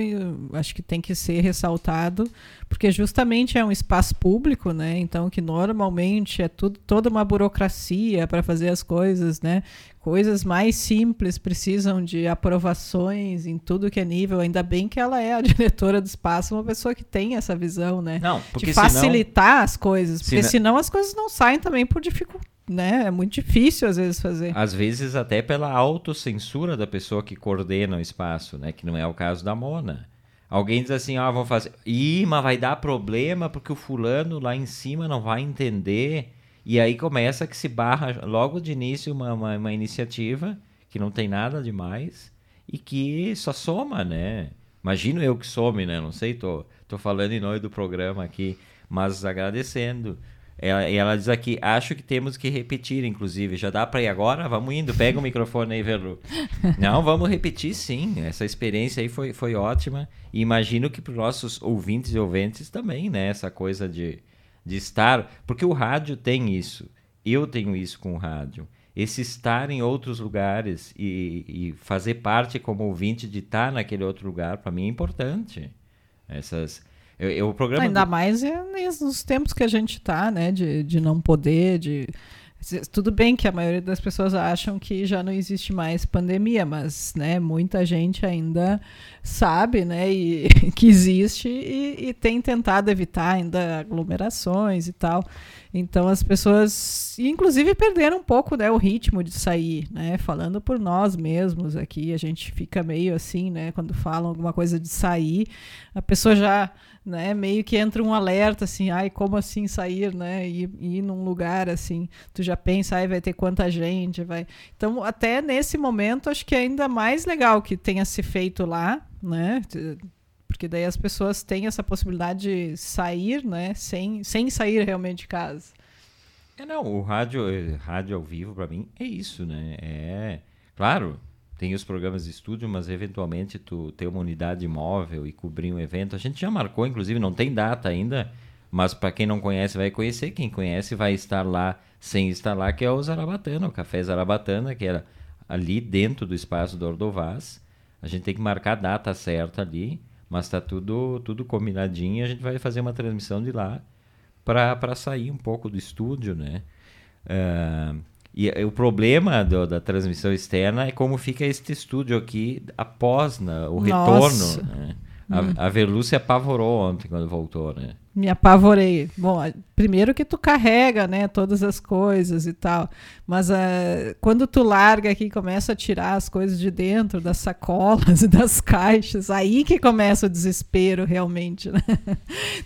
[0.53, 2.29] acho que tem que ser ressaltado,
[2.69, 4.99] porque justamente é um espaço público, né?
[4.99, 9.63] Então, que normalmente é tudo, toda uma burocracia para fazer as coisas, né?
[10.01, 14.41] Coisas mais simples precisam de aprovações em tudo que é nível.
[14.41, 18.03] Ainda bem que ela é a diretora do espaço, uma pessoa que tem essa visão,
[18.03, 18.19] né?
[18.21, 21.87] Não, porque de facilitar senão, as coisas, porque senão, senão as coisas não saem também
[21.87, 23.05] por dificuldade né?
[23.07, 24.57] É muito difícil às vezes fazer.
[24.57, 28.73] Às vezes até pela autocensura da pessoa que coordena o espaço, né?
[28.73, 30.09] Que não é o caso da Mona.
[30.49, 31.73] Alguém diz assim, ah, vou fazer.
[31.85, 36.33] Ih, mas vai dar problema porque o fulano lá em cima não vai entender.
[36.65, 40.59] E aí começa que se barra logo de início uma, uma, uma iniciativa
[40.91, 42.33] que não tem nada demais
[42.71, 44.51] e que só soma, né?
[44.83, 46.01] Imagino eu que some, né?
[46.01, 48.57] Não sei, tô, tô falando em nome do programa aqui,
[48.89, 50.19] mas agradecendo.
[50.59, 53.57] Ela, ela diz aqui, acho que temos que repetir, inclusive.
[53.57, 54.49] Já dá para ir agora?
[54.49, 56.19] Vamos indo, pega o microfone aí, Verlu.
[56.79, 58.15] Não, vamos repetir sim.
[58.25, 60.09] Essa experiência aí foi, foi ótima.
[60.33, 63.29] E imagino que para os nossos ouvintes e ouvintes também, né?
[63.29, 64.21] Essa coisa de,
[64.65, 65.31] de estar.
[65.47, 66.89] Porque o rádio tem isso.
[67.25, 68.67] Eu tenho isso com o rádio.
[68.95, 74.27] Esse estar em outros lugares e, e fazer parte como ouvinte de estar naquele outro
[74.27, 75.71] lugar, para mim é importante.
[76.27, 76.83] Essas
[77.19, 78.11] eu, eu, o programa Ainda do...
[78.11, 78.63] mais é
[79.01, 80.53] nos tempos que a gente está, né?
[80.53, 82.07] De, de não poder, de.
[82.91, 87.13] Tudo bem que a maioria das pessoas acham que já não existe mais pandemia, mas
[87.15, 88.81] né, muita gente ainda
[89.23, 95.23] sabe né, e, que existe e, e, tem tentado evitar ainda aglomerações e tal.
[95.73, 100.19] Então as pessoas, inclusive, perderam um pouco né, o ritmo de sair, né?
[100.19, 103.71] Falando por nós mesmos aqui, a gente fica meio assim, né?
[103.73, 105.47] Quando falam alguma coisa de sair,
[105.95, 106.73] a pessoa já
[107.07, 107.33] né?
[107.33, 110.47] Meio que entra um alerta assim, ai, como assim sair, né?
[110.49, 114.47] E ir num lugar assim, tu já pensa, ai, vai ter quanta gente, vai.
[114.77, 119.07] Então, até nesse momento, acho que é ainda mais legal que tenha se feito lá,
[119.23, 119.63] né?
[120.49, 123.73] Porque daí as pessoas têm essa possibilidade de sair, né?
[123.75, 125.73] Sem, sem sair realmente de casa.
[126.59, 127.43] É, não, o rádio,
[127.77, 129.77] rádio ao vivo, para mim, é isso, né?
[129.81, 130.41] É,
[130.75, 131.21] claro,
[131.59, 135.81] tem os programas de estúdio, mas eventualmente tu ter uma unidade móvel e cobrir um
[135.81, 136.15] evento.
[136.15, 138.31] A gente já marcou, inclusive, não tem data ainda,
[138.71, 142.73] mas para quem não conhece vai conhecer, quem conhece vai estar lá sem estar lá,
[142.73, 145.07] que é o Zarabatana, o Café Zarabatana, que era
[145.49, 147.65] ali dentro do espaço do Ordovaz.
[148.03, 152.25] A gente tem que marcar a data certa ali, mas está tudo, tudo combinadinho.
[152.25, 153.81] A gente vai fazer uma transmissão de lá
[154.45, 156.63] para sair um pouco do estúdio, né?
[157.25, 158.01] Uh,
[158.37, 163.67] e o problema do, da transmissão externa é como fica este estúdio aqui após né,
[163.69, 164.61] o Nossa.
[164.61, 164.77] retorno.
[164.77, 164.97] Né?
[165.31, 165.55] A, hum.
[165.57, 167.95] a Verlu se apavorou ontem quando voltou, né?
[168.17, 169.11] Me apavorei.
[169.15, 169.39] Bom,
[169.77, 172.89] primeiro que tu carrega, né, todas as coisas e tal,
[173.27, 178.23] mas uh, quando tu larga aqui começa a tirar as coisas de dentro das sacolas
[178.25, 181.83] e das caixas, aí que começa o desespero realmente, né?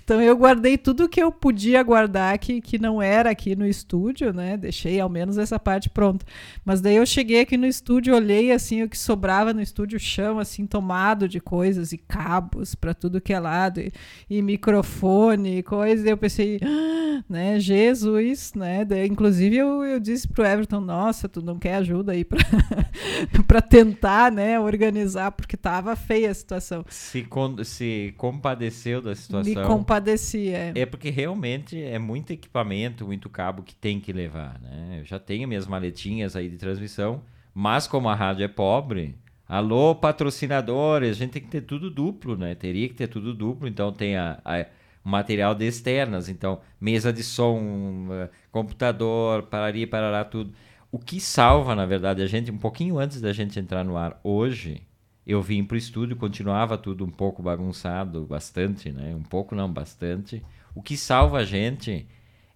[0.04, 4.32] Então eu guardei tudo que eu podia guardar que, que não era aqui no estúdio,
[4.32, 4.56] né?
[4.56, 6.24] Deixei ao menos essa parte pronta.
[6.64, 10.38] Mas daí eu cheguei aqui no estúdio, olhei assim o que sobrava no estúdio, chão
[10.38, 13.92] assim tomado de coisas e cabos para tudo que é lado e,
[14.28, 17.58] e microfone e coisa, e eu pensei, ah, né?
[17.58, 18.84] Jesus, né?
[18.84, 24.32] Daí, inclusive eu, eu disse pro Everton, nossa, tu não quer ajuda aí para tentar,
[24.32, 26.84] né, organizar, porque tava feia a situação.
[26.88, 27.26] Se,
[27.64, 29.54] se compadeceu da situação.
[29.54, 30.72] Me compadeci, é.
[30.74, 34.98] É porque realmente é muito equipamento, muito cabo que tem que levar, né?
[35.00, 37.22] Eu já tenho minhas maletinhas aí de transmissão,
[37.54, 39.14] mas como a rádio é pobre,
[39.50, 42.54] Alô, patrocinadores, a gente tem que ter tudo duplo, né?
[42.54, 44.64] Teria que ter tudo duplo, então tem a, a
[45.02, 50.52] material de externas, então mesa de som, eh, computador, pararia, parará, tudo.
[50.92, 54.20] O que salva, na verdade, a gente, um pouquinho antes da gente entrar no ar
[54.22, 54.82] hoje,
[55.26, 59.14] eu vim para o estúdio, continuava tudo um pouco bagunçado, bastante, né?
[59.14, 60.42] Um pouco não, bastante.
[60.74, 62.06] O que salva a gente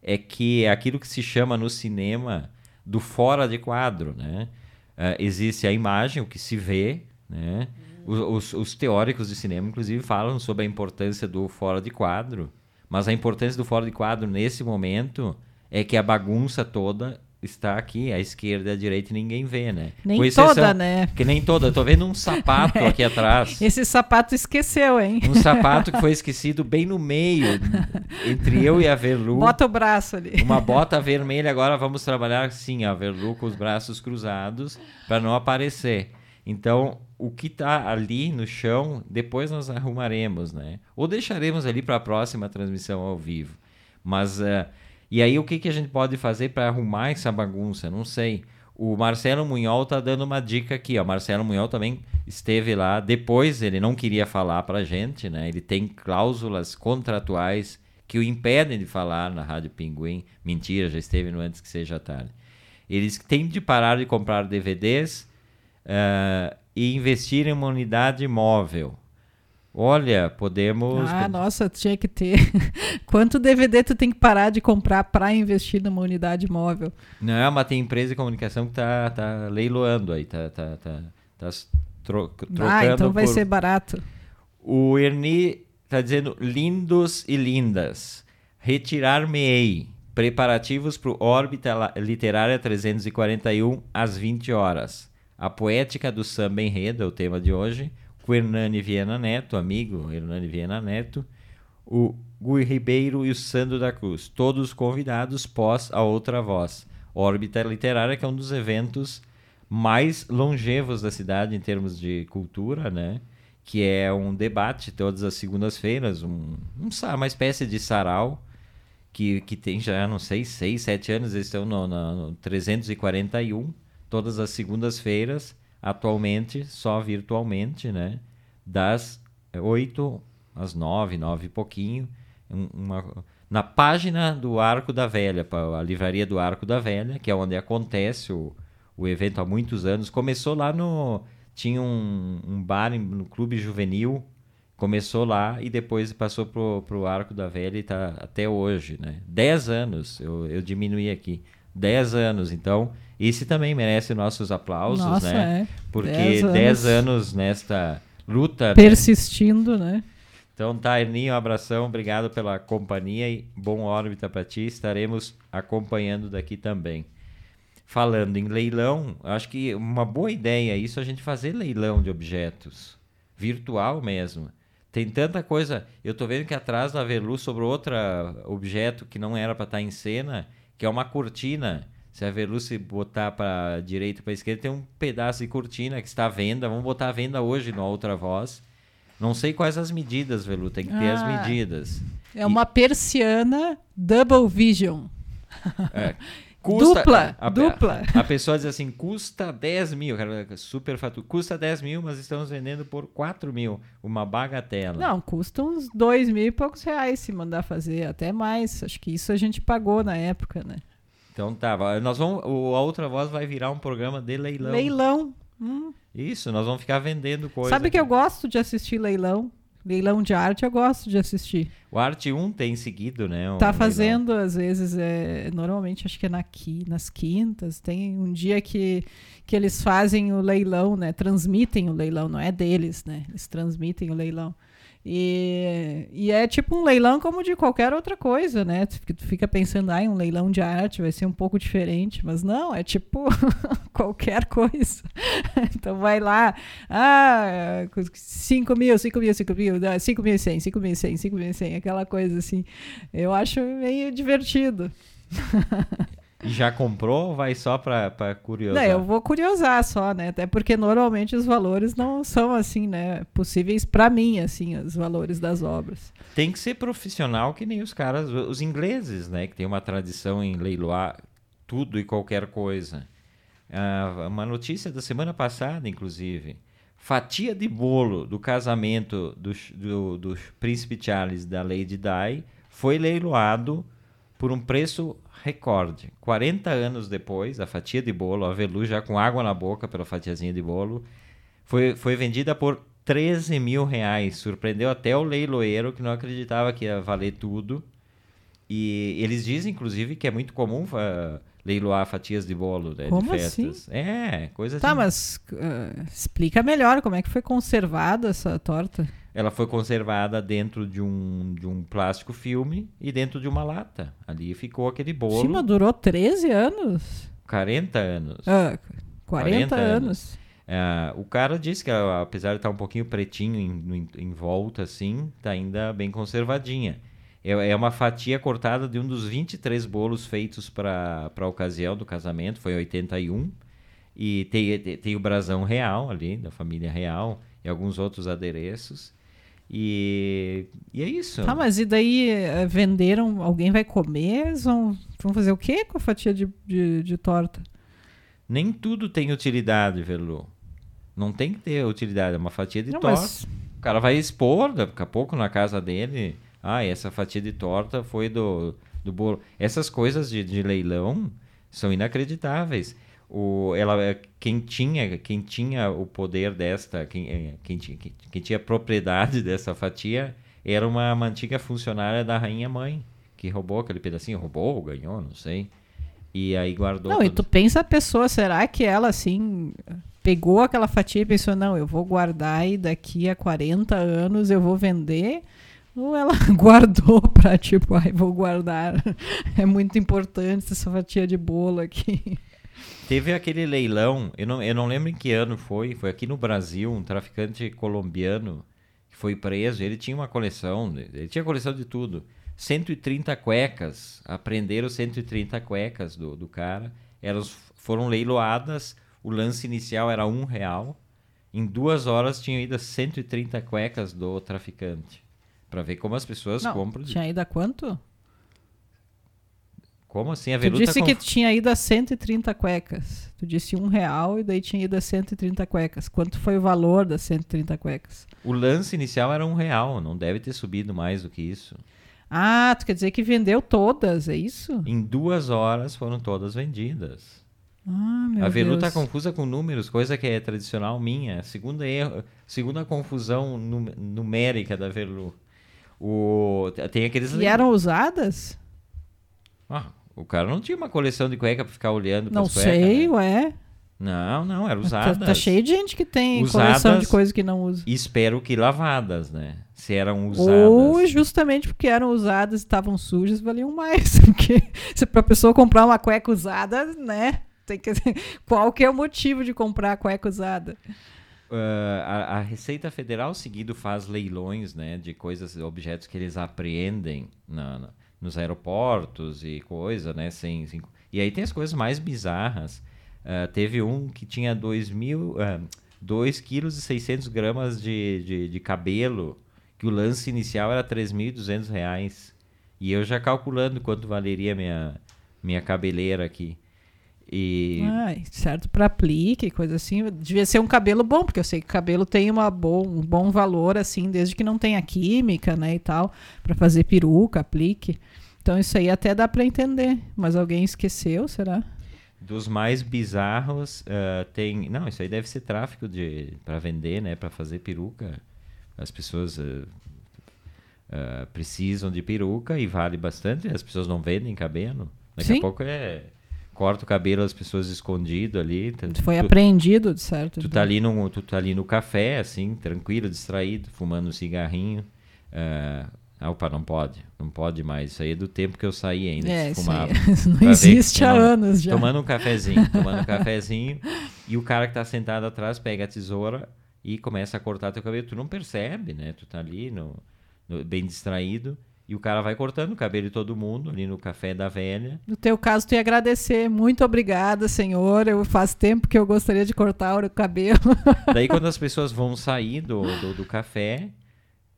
[0.03, 2.51] é que é aquilo que se chama no cinema
[2.85, 4.49] do fora de quadro, né?
[4.97, 7.69] Uh, existe a imagem, o que se vê, né?
[8.07, 12.53] Os, os, teóricos de cinema, inclusive, falam sobre a importância do fora de quadro.
[12.89, 15.37] Mas a importância do fora de quadro nesse momento
[15.71, 19.73] é que a bagunça toda está aqui, à esquerda e à direita e ninguém vê,
[19.73, 19.93] né?
[20.05, 21.07] Nem exceção, toda, né?
[21.15, 21.69] Que nem toda.
[21.69, 23.61] Eu tô vendo um sapato aqui atrás.
[23.61, 25.21] Esse sapato esqueceu, hein?
[25.29, 27.61] Um sapato que foi esquecido bem no meio,
[28.27, 29.37] entre eu e a Verlu.
[29.37, 30.43] Bota o braço ali.
[30.43, 31.51] Uma bota vermelha.
[31.51, 36.11] Agora vamos trabalhar, sim, a Verlu com os braços cruzados para não aparecer.
[36.47, 40.79] Então, o que está ali no chão, depois nós arrumaremos, né?
[40.95, 43.57] Ou deixaremos ali para a próxima transmissão ao vivo.
[44.03, 44.67] Mas, uh,
[45.11, 47.91] e aí o que, que a gente pode fazer para arrumar essa bagunça?
[47.91, 48.45] Não sei.
[48.75, 51.05] O Marcelo Munhol tá dando uma dica aqui, ó.
[51.05, 53.01] Marcelo Munhol também esteve lá.
[53.01, 55.49] Depois ele não queria falar para a gente, né?
[55.49, 60.27] Ele tem cláusulas contratuais que o impedem de falar na Rádio Pinguim.
[60.45, 62.31] Mentira, já esteve no Antes que Seja Tarde.
[62.91, 65.27] Eles têm de parar de comprar DVDs
[65.87, 68.99] uh, e investir em uma unidade móvel.
[69.77, 71.11] Olha, podemos.
[71.11, 72.39] Ah, nossa, tinha que ter.
[73.07, 76.93] Quanto DVD tu tem que parar de comprar para investir numa unidade móvel?
[77.21, 81.03] Não, mas tem empresa de comunicação que tá, tá leiloando aí, tá, tá, tá,
[81.37, 81.51] tá
[82.05, 82.63] tro trocando.
[82.63, 83.33] Ah, então vai por...
[83.33, 84.01] ser barato.
[84.63, 88.25] O Erni tá dizendo lindos e lindas.
[88.59, 89.89] Retirar-me-ei.
[90.15, 95.13] Preparativos para o Órbita Literária 341 às 20 horas.
[95.37, 100.11] A poética do samba enredo é o tema de hoje com Hernani Viana Neto, amigo
[100.11, 101.25] Hernani Viana Neto,
[101.87, 106.87] o Gui Ribeiro e o Sandro da Cruz, todos convidados pós a outra voz.
[107.15, 109.23] Órbita Literária, que é um dos eventos
[109.69, 113.21] mais longevos da cidade em termos de cultura, né?
[113.63, 118.43] Que é um debate todas as segundas-feiras, um, um, uma espécie de sarau
[119.13, 123.73] que, que tem já, não sei, seis, sete anos, eles estão no, no, no 341,
[124.15, 128.21] todas as segundas-feiras atualmente só virtualmente, né?
[128.65, 129.21] Das
[129.53, 130.23] 8
[130.55, 132.09] às 9, 9 e pouquinho,
[132.49, 135.45] uma, na página do Arco da Velha,
[135.77, 138.55] a livraria do Arco da Velha, que é onde acontece o,
[138.97, 140.09] o evento há muitos anos.
[140.11, 141.23] Começou lá no.
[141.53, 144.23] Tinha um, um bar no Clube Juvenil,
[144.77, 149.23] começou lá e depois passou pro, pro Arco da Velha e está até hoje, né?
[149.27, 151.43] 10 anos, eu, eu diminuí aqui.
[151.75, 152.93] 10 anos, então
[153.29, 155.61] esse também merece nossos aplausos, Nossa, né?
[155.63, 155.75] É.
[155.93, 156.85] Porque 10 anos.
[156.87, 157.33] anos.
[157.33, 158.69] nesta luta.
[158.69, 158.75] né?
[158.75, 159.93] Persistindo, né?
[159.93, 160.05] né?
[160.55, 164.61] Então tá, Erninho, um abração, obrigado pela companhia e bom órbita para ti.
[164.61, 167.05] Estaremos acompanhando daqui também.
[167.85, 172.09] Falando em leilão, acho que uma boa ideia é isso a gente fazer leilão de
[172.09, 172.97] objetos,
[173.37, 174.49] virtual mesmo.
[174.93, 175.87] Tem tanta coisa.
[176.05, 177.95] Eu tô vendo que atrás da Velu sobre outro
[178.45, 180.47] objeto que não era para estar tá em cena,
[180.79, 185.41] que é uma cortina se a Veluce botar para direita para esquerda, tem um pedaço
[185.41, 186.69] de cortina que está à venda.
[186.69, 188.63] Vamos botar à venda hoje no Outra Voz.
[189.19, 192.01] Não sei quais as medidas, Velu, tem que ter ah, as medidas.
[192.33, 192.45] É e...
[192.45, 195.07] uma persiana Double Vision.
[195.93, 196.15] É.
[196.63, 198.03] Custa, dupla, a, a, dupla.
[198.15, 200.17] A, a, pessoa diz assim, custa 10 mil,
[200.57, 201.27] super fatura.
[201.29, 204.97] Custa 10 mil, mas estamos vendendo por 4 mil, uma bagatela.
[204.97, 208.83] Não, custa uns 2 mil e poucos reais se mandar fazer, até mais.
[208.83, 210.77] Acho que isso a gente pagou na época, né?
[211.35, 214.71] Então tá, nós vamos, a outra voz vai virar um programa de leilão.
[214.71, 215.35] Leilão.
[215.61, 215.93] Hum.
[216.15, 217.71] Isso, nós vamos ficar vendendo coisas.
[217.71, 219.51] Sabe que eu gosto de assistir leilão?
[219.85, 221.71] Leilão de arte eu gosto de assistir.
[221.91, 223.51] O Arte 1 tem seguido, né?
[223.51, 224.47] Um tá fazendo, leilão.
[224.47, 226.43] às vezes, é, normalmente acho que é na,
[226.87, 227.81] nas quintas.
[227.81, 229.05] Tem um dia que,
[229.45, 231.13] que eles fazem o leilão, né?
[231.13, 233.25] Transmitem o leilão, não é deles, né?
[233.29, 234.55] Eles transmitem o leilão.
[235.07, 238.87] E, e é tipo um leilão como de qualquer outra coisa, né?
[238.87, 242.43] Tu, tu fica pensando, ah, um leilão de arte vai ser um pouco diferente, mas
[242.43, 243.27] não, é tipo
[243.93, 245.03] qualquer coisa.
[245.77, 246.55] então vai lá,
[246.89, 251.17] ah, 5 mil, 5 mil, 5 mil, 5 mil e 100, 5 mil e 100,
[251.19, 252.65] 5 mil e 100, aquela coisa assim.
[253.13, 254.91] Eu acho meio divertido.
[256.45, 258.83] Já comprou ou vai só para curiosar?
[258.83, 260.29] Não, eu vou curiosar só, né?
[260.29, 263.25] Até porque normalmente os valores não são assim, né?
[263.33, 266.13] Possíveis para mim, assim, os valores das obras.
[266.35, 269.47] Tem que ser profissional que nem os caras, os ingleses, né?
[269.47, 271.19] Que tem uma tradição em leiloar
[271.67, 273.07] tudo e qualquer coisa.
[273.73, 276.57] Ah, uma notícia da semana passada, inclusive.
[276.97, 283.85] Fatia de bolo do casamento do, do, do príncipe Charles da Lady Di foi leiloado
[284.39, 286.11] por um preço recorde.
[286.23, 290.05] 40 anos depois, a fatia de bolo, a Velu já com água na boca pela
[290.07, 291.05] fatiazinha de bolo,
[291.67, 294.39] foi, foi vendida por 13 mil reais.
[294.39, 297.85] Surpreendeu até o leiloeiro que não acreditava que ia valer tudo.
[298.71, 303.23] E eles dizem, inclusive, que é muito comum uh, leiloar fatias de bolo né, como
[303.23, 303.89] de festas.
[303.89, 303.91] Assim?
[303.91, 304.97] É, coisa Tá, assim.
[304.97, 309.09] mas uh, explica melhor como é que foi conservada essa torta.
[309.35, 314.15] Ela foi conservada dentro de um, de um plástico filme e dentro de uma lata.
[314.29, 315.41] Ali ficou aquele bolo.
[315.41, 317.29] Sim, mas durou 13 anos.
[317.49, 318.47] 40 anos.
[318.47, 318.79] Ah,
[319.27, 319.97] 40, 40 anos.
[320.07, 320.39] anos.
[320.67, 324.83] É, o cara disse que, apesar de estar um pouquinho pretinho em, em, em volta,
[324.83, 327.01] assim, tá ainda bem conservadinha.
[327.45, 332.05] É, é uma fatia cortada de um dos 23 bolos feitos para a ocasião do
[332.07, 333.51] casamento, foi 81.
[334.17, 339.13] E tem, tem, tem o brasão real ali, da família real, e alguns outros adereços.
[339.71, 341.43] E, e é isso.
[341.45, 343.43] Tá, mas e daí eh, venderam?
[343.43, 344.47] Alguém vai comer?
[344.49, 347.63] Eles vão, vão fazer o quê com a fatia de, de, de torta?
[348.49, 350.47] Nem tudo tem utilidade, Velu.
[351.17, 353.21] Não tem que ter utilidade, é uma fatia de Não, torta.
[353.23, 353.45] mas-
[353.79, 356.37] O cara vai expor daqui a pouco na casa dele.
[356.67, 359.39] Ah, essa fatia de torta foi do, do bolo.
[359.59, 361.31] Essas coisas de, de leilão
[361.71, 362.97] são inacreditáveis.
[363.29, 368.13] O, ela, é, quem, tinha, quem tinha o poder desta, quem, eh, quem, tinha, quem,
[368.31, 370.35] quem tinha propriedade dessa fatia,
[370.65, 373.05] era uma, uma antiga funcionária da rainha mãe,
[373.37, 374.39] que roubou aquele pedacinho.
[374.39, 375.69] Roubou, ganhou, não sei.
[376.33, 377.13] E aí guardou.
[377.13, 377.43] Não, e tudo.
[377.43, 379.75] tu pensa a pessoa, será que ela assim
[380.23, 384.63] pegou aquela fatia e pensou, não, eu vou guardar e daqui a 40 anos eu
[384.63, 385.43] vou vender?
[385.97, 388.95] Ou ela guardou pra tipo, ai, vou guardar.
[389.57, 392.39] É muito importante essa fatia de bolo aqui.
[393.09, 396.37] Teve aquele leilão, eu não, eu não lembro em que ano foi, foi aqui no
[396.37, 398.65] Brasil, um traficante colombiano
[399.09, 402.25] que foi preso, ele tinha uma coleção, ele tinha coleção de tudo.
[402.57, 410.27] 130 cuecas, apreenderam 130 cuecas do, do cara, elas foram leiloadas, o lance inicial era
[410.27, 411.01] um real,
[411.53, 415.24] em duas horas tinham ido 130 cuecas do traficante.
[415.75, 417.03] Pra ver como as pessoas Não, compram.
[417.03, 417.99] tinha ido a quanto?
[420.07, 420.53] Como assim?
[420.55, 423.33] A Tu Veluta disse conf- que tinha ido a 130 cuecas.
[423.37, 426.09] Tu disse um real e daí tinha ido a 130 cuecas.
[426.09, 428.25] Quanto foi o valor das 130 cuecas?
[428.45, 431.75] O lance inicial era um real, não deve ter subido mais do que isso.
[432.31, 434.81] Ah, tu quer dizer que vendeu todas, é isso?
[434.87, 437.43] Em duas horas foram todas vendidas.
[437.85, 438.95] Ah, meu a Velu tá Deus.
[438.95, 441.43] confusa com números, coisa que é tradicional minha.
[441.43, 445.35] Segunda erro, segunda confusão num- numérica da Velu.
[446.07, 447.33] O, tem aqueles.
[447.33, 448.59] E eram usadas?
[449.71, 452.75] Ah, o cara não tinha uma coleção de cueca pra ficar olhando Não pras cuecas,
[452.75, 453.15] sei, né?
[453.15, 453.53] ué.
[453.99, 455.19] Não, não, eram Tá, usadas.
[455.19, 457.07] tá cheio de gente que tem coleção de Usadas.
[457.07, 457.85] coisa que não usa.
[457.87, 459.57] Espero que lavadas, né?
[459.73, 460.69] Se eram usadas.
[460.69, 464.19] Ou justamente porque eram usadas e estavam sujas, valiam mais.
[464.21, 464.63] Porque
[464.95, 467.41] se pra pessoa comprar uma cueca usada, né?
[467.65, 467.93] Tem que...
[468.47, 470.77] Qual que é o motivo de comprar a cueca usada?
[471.55, 477.29] Ah, a, a Receita Federal seguido faz leilões, né, de coisas, objetos que eles apreendem
[477.49, 477.91] na, na-
[478.21, 480.81] nos aeroportos e coisa, né, sem, sem-
[481.13, 482.83] e aí tem as coisas mais bizarras.
[483.25, 485.61] Ah, teve um que tinha 2 mil, ah,
[486.01, 489.39] 2 quilos e 600 gramas de, de, de cabelo,
[489.79, 492.35] que o lance inicial era 3.200 reais.
[492.81, 495.01] E eu já calculando quanto valeria minha,
[495.43, 496.57] minha cabeleira aqui.
[497.31, 500.05] E Ai, certo para aplique, coisa assim.
[500.13, 503.31] Devia ser um cabelo bom, porque eu sei que cabelo tem uma bom, um bom
[503.31, 506.13] valor, assim, desde que não tenha química, né, e tal,
[506.43, 507.99] para fazer peruca, aplique.
[508.43, 509.99] Então isso aí até dá para entender.
[510.15, 511.63] Mas alguém esqueceu, será?
[512.21, 514.69] Dos mais bizarros, ah, tem.
[514.69, 517.17] Não, isso aí deve ser tráfico de para vender, né?
[517.17, 518.21] Para fazer peruca.
[518.77, 519.67] As pessoas ah,
[520.93, 523.49] ah, precisam de peruca e vale bastante.
[523.49, 524.91] As pessoas não vendem cabelo.
[525.17, 525.39] Daqui Sim.
[525.39, 526.05] a pouco é.
[526.55, 528.73] Corta o cabelo as pessoas escondido ali.
[528.73, 530.41] Tu- Foi tu, apreendido, de certo.
[530.41, 534.85] tu tá ali no, tu tá ali no café, assim, tranquilo, distraído, fumando um cigarrinho.
[535.33, 537.05] Ah, opa, não pode.
[537.19, 537.93] Não pode mais.
[537.93, 539.29] Isso aí é do tempo que eu saí ainda.
[539.29, 539.93] É, que fumava.
[540.09, 541.73] isso não ver existe que há não- anos já.
[541.73, 543.81] Tomando um cafezinho, tomando um cafezinho.
[544.29, 546.49] E o cara que tá sentado atrás pega a tesoura
[546.85, 548.07] e começa a cortar teu cabelo.
[548.07, 549.13] Tu não percebe, né?
[549.13, 549.97] Tu tá ali no,
[550.49, 551.59] no- bem distraído.
[551.87, 554.99] E o cara vai cortando o cabelo de todo mundo ali no café da velha.
[555.07, 556.49] No teu caso, tu ia agradecer.
[556.49, 558.09] Muito obrigada, senhor.
[558.09, 560.59] Eu faz tempo que eu gostaria de cortar o cabelo.
[561.13, 563.91] Daí quando as pessoas vão sair do, do, do café,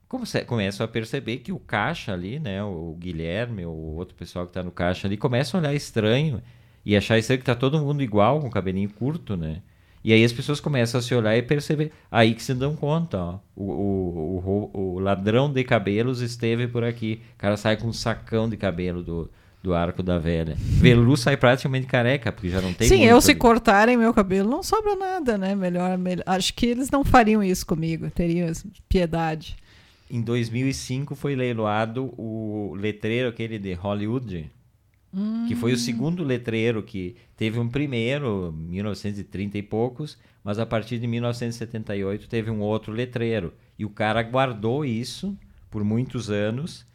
[0.09, 2.62] come- começam a perceber que o caixa ali, né?
[2.62, 6.41] O Guilherme, o outro pessoal que tá no caixa ali, começam a olhar estranho
[6.85, 9.62] e achar estranho que tá todo mundo igual, com o cabelinho curto, né?
[10.07, 11.90] E aí as pessoas começam a se olhar e perceber.
[12.09, 13.38] Aí que se dão conta, ó.
[13.57, 17.20] O, o, o, o ladrão de cabelos esteve por aqui.
[17.34, 19.28] O cara sai com um sacão de cabelo do,
[19.61, 20.54] do arco da velha.
[20.57, 23.40] Velu sai praticamente careca, porque já não tem Sim, eu se ali.
[23.40, 25.57] cortarem meu cabelo, não sobra nada, né?
[25.57, 26.22] Melhor, melhor.
[26.24, 28.09] Acho que eles não fariam isso comigo.
[28.09, 28.52] Teriam
[28.88, 29.57] piedade.
[30.09, 34.48] Em 2005 foi leiloado o letreiro aquele de Hollywood,
[35.48, 40.98] que foi o segundo letreiro que teve um primeiro, 1930 e poucos, mas a partir
[40.98, 43.54] de 1978 teve um outro letreiro.
[43.78, 45.36] E o cara guardou isso
[45.70, 46.86] por muitos anos.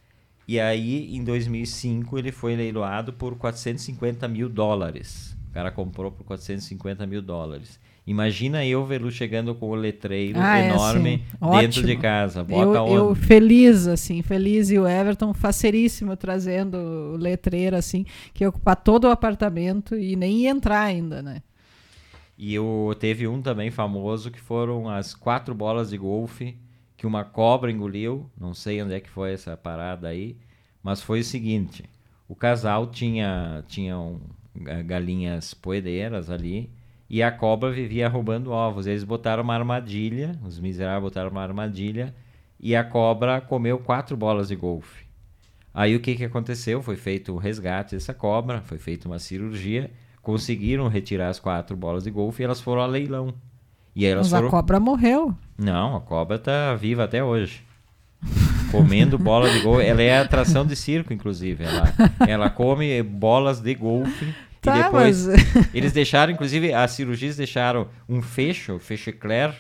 [0.48, 5.36] E aí, em 2005, ele foi leiloado por 450 mil dólares.
[5.50, 7.80] O cara comprou por 450 mil dólares.
[8.12, 11.50] Imagina eu, Velu, chegando com o letreiro Ah, é, enorme sim.
[11.62, 12.42] dentro de casa.
[12.42, 13.20] Eu, Bota eu onde?
[13.22, 14.70] feliz, assim, feliz.
[14.70, 20.16] E o Everton faceríssimo trazendo o letreiro, assim, que ia ocupar todo o apartamento e
[20.16, 21.42] nem ia entrar ainda, né?
[22.38, 26.58] E o, teve um também famoso que foram as quatro bolas de golfe
[26.98, 28.30] que uma cobra engoliu.
[28.40, 30.36] Não sei onde é que foi essa parada aí,
[30.84, 31.84] mas foi o seguinte:
[32.28, 34.20] o casal tinha tinham
[34.56, 36.70] ga- galinhas poedeiras ali
[37.14, 38.88] e a cobra vivia roubando ovos.
[38.88, 42.16] Eles botaram uma armadilha, os miseráveis botaram uma armadilha
[42.58, 45.04] e a cobra comeu quatro bolas de golfe.
[45.74, 46.82] Aí o que, que aconteceu?
[46.82, 49.92] Foi feito o resgate dessa cobra, foi feita uma cirurgia,
[50.22, 53.34] conseguiram retirar as quatro bolas de golfe e elas foram a leilão.
[53.94, 54.48] E elas Mas foram.
[54.48, 55.36] a cobra morreu.
[55.58, 57.62] Não, a cobra tá viva até hoje.
[58.72, 59.86] Comendo bola de golfe.
[59.86, 61.66] Ela é atração de circo, inclusive.
[61.66, 61.94] Ela,
[62.26, 64.34] ela come bolas de golfe.
[64.62, 65.26] Tá, e depois.
[65.28, 65.44] mas-
[65.74, 69.54] Eles deixaram, inclusive, as cirurgias deixaram um fecho, fecho eclair.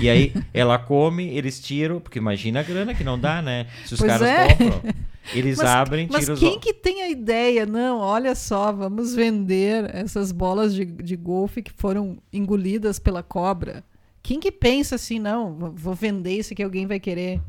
[0.00, 3.66] E aí ela come, eles tiram, porque imagina a grana que não dá, né?
[3.86, 4.48] Se os Pois caras é.
[4.54, 4.82] compram.
[5.32, 6.40] Eles Mas- abrem, Mas tiram os.
[6.40, 7.64] quem que tem a ideia?
[7.66, 13.84] Não, olha só, vamos vender essas bolas de, de golfe que foram engolidas pela cobra.
[14.22, 17.40] Quem que pensa assim, não, vou vender isso que alguém vai querer?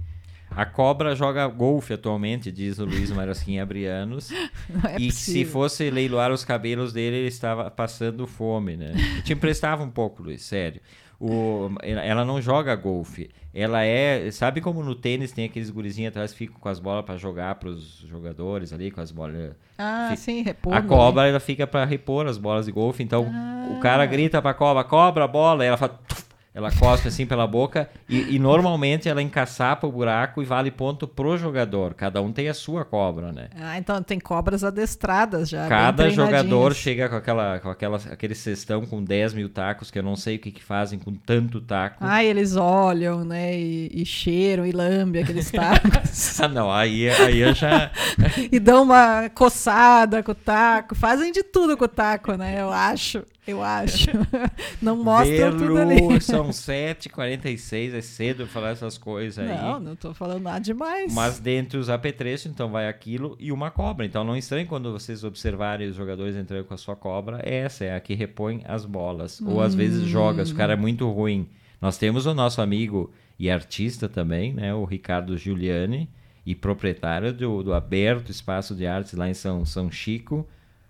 [0.56, 4.30] A cobra joga golfe atualmente, diz o Luiz Marasquim Abrianos.
[4.90, 5.52] É e se possível.
[5.54, 8.94] fosse leiloar os cabelos dele, ele estava passando fome, né?
[9.18, 10.82] Eu te emprestava um pouco, Luiz, sério.
[11.20, 13.30] O, ela não joga golfe.
[13.54, 14.32] Ela é.
[14.32, 17.56] Sabe como no tênis tem aqueles gurizinhos atrás que ficam com as bolas para jogar
[17.56, 19.52] para os jogadores ali, com as bolas.
[19.78, 20.74] Ah, Fi- sim, repor.
[20.74, 23.04] A cobra, ela fica para repor as bolas de golfe.
[23.04, 23.30] Então,
[23.78, 26.00] o cara grita pra cobra, cobra a bola, e ela fala.
[26.08, 26.24] "Tuf",
[26.54, 31.08] Ela cospe assim pela boca e, e normalmente ela encaçapa o buraco e vale ponto
[31.08, 31.94] pro jogador.
[31.94, 33.48] Cada um tem a sua cobra, né?
[33.56, 35.70] Ah, então tem cobras adestradas já.
[35.70, 40.04] Cada jogador chega com, aquela, com aquela, aquele cestão com 10 mil tacos, que eu
[40.04, 41.98] não sei o que, que fazem com tanto taco.
[42.02, 43.58] Ah, eles olham, né?
[43.58, 46.38] E, e cheiram e lambem aqueles tacos.
[46.42, 47.92] Ah, não, aí, aí eu já.
[48.52, 50.96] e dão uma coçada com o taco.
[50.96, 52.60] Fazem de tudo com o taco, né?
[52.60, 53.24] Eu acho.
[53.48, 54.08] Eu acho.
[54.82, 56.22] Não mostram tudo ali.
[56.22, 59.58] São 7h46, é cedo falar essas coisas aí.
[59.58, 61.14] Não, não tô falando nada demais.
[61.14, 64.06] Mas dentre os apetrechos, então vai aquilo e uma cobra.
[64.06, 67.42] Então não estranhe quando vocês observarem os jogadores entrando com a sua cobra.
[67.44, 69.42] Essa é a que repõe as bolas.
[69.42, 71.50] Ou às vezes joga, se o cara é muito ruim.
[71.82, 74.72] Nós temos o nosso amigo e artista também, né?
[74.72, 76.08] O Ricardo Giuliani,
[76.46, 80.48] e proprietário do, do Aberto Espaço de Artes lá em São, São Chico,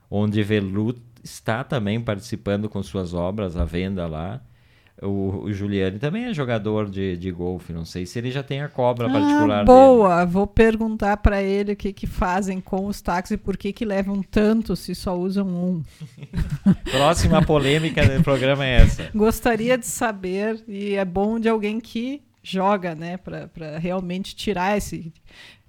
[0.10, 0.93] onde Velu
[1.24, 4.41] está também participando com suas obras à venda lá.
[5.01, 7.74] O, o Giuliani também é jogador de, de golfe.
[7.74, 9.65] Não sei se ele já tem a cobra particular ah, dele.
[9.65, 13.74] boa, vou perguntar pra ele o que que fazem com os táxis e por que
[13.74, 15.84] que levam tanto se só usam um.
[16.91, 19.09] Próxima polêmica do programa é essa.
[19.15, 25.14] Gostaria de saber e é bom de alguém que joga, né, pra realmente tirar esse